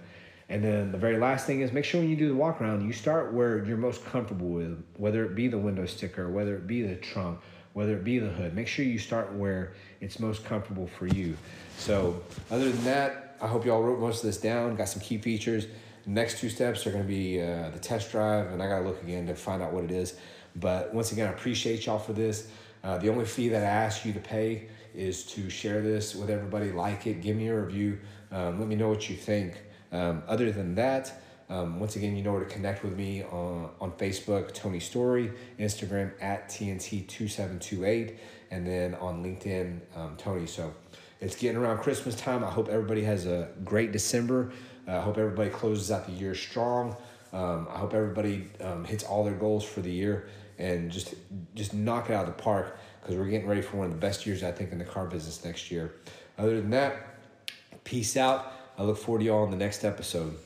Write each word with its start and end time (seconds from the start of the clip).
And 0.50 0.64
then 0.64 0.90
the 0.90 0.98
very 0.98 1.16
last 1.16 1.46
thing 1.46 1.60
is 1.60 1.72
make 1.72 1.84
sure 1.84 2.00
when 2.00 2.10
you 2.10 2.16
do 2.16 2.28
the 2.28 2.34
walk 2.34 2.60
around, 2.60 2.84
you 2.84 2.92
start 2.92 3.32
where 3.32 3.64
you're 3.64 3.76
most 3.76 4.04
comfortable 4.04 4.48
with, 4.48 4.84
whether 4.96 5.24
it 5.24 5.36
be 5.36 5.46
the 5.46 5.56
window 5.56 5.86
sticker, 5.86 6.28
whether 6.28 6.56
it 6.56 6.66
be 6.66 6.82
the 6.82 6.96
trunk, 6.96 7.38
whether 7.72 7.96
it 7.96 8.02
be 8.02 8.18
the 8.18 8.28
hood. 8.28 8.52
Make 8.52 8.66
sure 8.66 8.84
you 8.84 8.98
start 8.98 9.32
where 9.32 9.74
it's 10.00 10.18
most 10.18 10.44
comfortable 10.44 10.88
for 10.88 11.06
you. 11.06 11.36
So, 11.78 12.20
other 12.50 12.68
than 12.68 12.84
that, 12.84 13.36
I 13.40 13.46
hope 13.46 13.64
y'all 13.64 13.80
wrote 13.80 14.00
most 14.00 14.24
of 14.24 14.26
this 14.26 14.38
down, 14.38 14.74
got 14.74 14.88
some 14.88 15.00
key 15.00 15.18
features. 15.18 15.68
next 16.04 16.40
two 16.40 16.48
steps 16.48 16.84
are 16.84 16.90
going 16.90 17.04
to 17.04 17.08
be 17.08 17.40
uh, 17.40 17.70
the 17.70 17.78
test 17.78 18.10
drive, 18.10 18.50
and 18.50 18.60
I 18.60 18.66
got 18.66 18.80
to 18.80 18.84
look 18.84 19.00
again 19.04 19.28
to 19.28 19.36
find 19.36 19.62
out 19.62 19.72
what 19.72 19.84
it 19.84 19.92
is. 19.92 20.16
But 20.56 20.92
once 20.92 21.12
again, 21.12 21.28
I 21.28 21.30
appreciate 21.30 21.86
y'all 21.86 22.00
for 22.00 22.12
this. 22.12 22.48
Uh, 22.82 22.98
the 22.98 23.08
only 23.08 23.24
fee 23.24 23.50
that 23.50 23.62
I 23.62 23.66
ask 23.66 24.04
you 24.04 24.12
to 24.14 24.20
pay 24.20 24.66
is 24.96 25.24
to 25.26 25.48
share 25.48 25.80
this 25.80 26.16
with 26.16 26.28
everybody, 26.28 26.72
like 26.72 27.06
it, 27.06 27.22
give 27.22 27.36
me 27.36 27.46
a 27.46 27.60
review, 27.60 28.00
um, 28.32 28.58
let 28.58 28.66
me 28.66 28.74
know 28.74 28.88
what 28.88 29.08
you 29.08 29.14
think. 29.14 29.54
Um, 29.92 30.22
other 30.26 30.52
than 30.52 30.74
that, 30.76 31.12
um, 31.50 31.80
once 31.80 31.96
again, 31.96 32.16
you 32.16 32.22
know 32.22 32.32
where 32.32 32.44
to 32.44 32.48
connect 32.48 32.84
with 32.84 32.96
me 32.96 33.24
on, 33.24 33.70
on 33.80 33.90
Facebook, 33.92 34.54
Tony 34.54 34.78
Story, 34.78 35.32
Instagram 35.58 36.12
at 36.20 36.48
TNT2728, 36.48 38.16
and 38.52 38.64
then 38.64 38.94
on 38.94 39.24
LinkedIn, 39.24 39.80
um, 39.96 40.16
Tony. 40.16 40.46
So 40.46 40.72
it's 41.20 41.34
getting 41.34 41.56
around 41.56 41.78
Christmas 41.78 42.14
time. 42.14 42.44
I 42.44 42.50
hope 42.50 42.68
everybody 42.68 43.02
has 43.02 43.26
a 43.26 43.48
great 43.64 43.90
December. 43.90 44.52
Uh, 44.86 44.98
I 44.98 45.00
hope 45.00 45.18
everybody 45.18 45.50
closes 45.50 45.90
out 45.90 46.06
the 46.06 46.12
year 46.12 46.36
strong. 46.36 46.96
Um, 47.32 47.66
I 47.68 47.78
hope 47.78 47.94
everybody 47.94 48.48
um, 48.60 48.84
hits 48.84 49.02
all 49.02 49.24
their 49.24 49.34
goals 49.34 49.64
for 49.64 49.80
the 49.80 49.90
year 49.90 50.28
and 50.58 50.90
just 50.90 51.14
just 51.54 51.74
knock 51.74 52.10
it 52.10 52.12
out 52.12 52.28
of 52.28 52.36
the 52.36 52.42
park 52.42 52.78
because 53.00 53.16
we're 53.16 53.26
getting 53.26 53.48
ready 53.48 53.62
for 53.62 53.76
one 53.78 53.86
of 53.86 53.92
the 53.92 53.98
best 53.98 54.26
years 54.26 54.42
I 54.42 54.52
think 54.52 54.72
in 54.72 54.78
the 54.78 54.84
car 54.84 55.06
business 55.06 55.44
next 55.44 55.70
year. 55.70 55.94
Other 56.38 56.60
than 56.60 56.70
that, 56.70 57.16
peace 57.84 58.16
out. 58.16 58.52
I 58.78 58.82
look 58.82 58.98
forward 58.98 59.20
to 59.20 59.24
y'all 59.26 59.44
in 59.44 59.50
the 59.50 59.56
next 59.56 59.84
episode. 59.84 60.36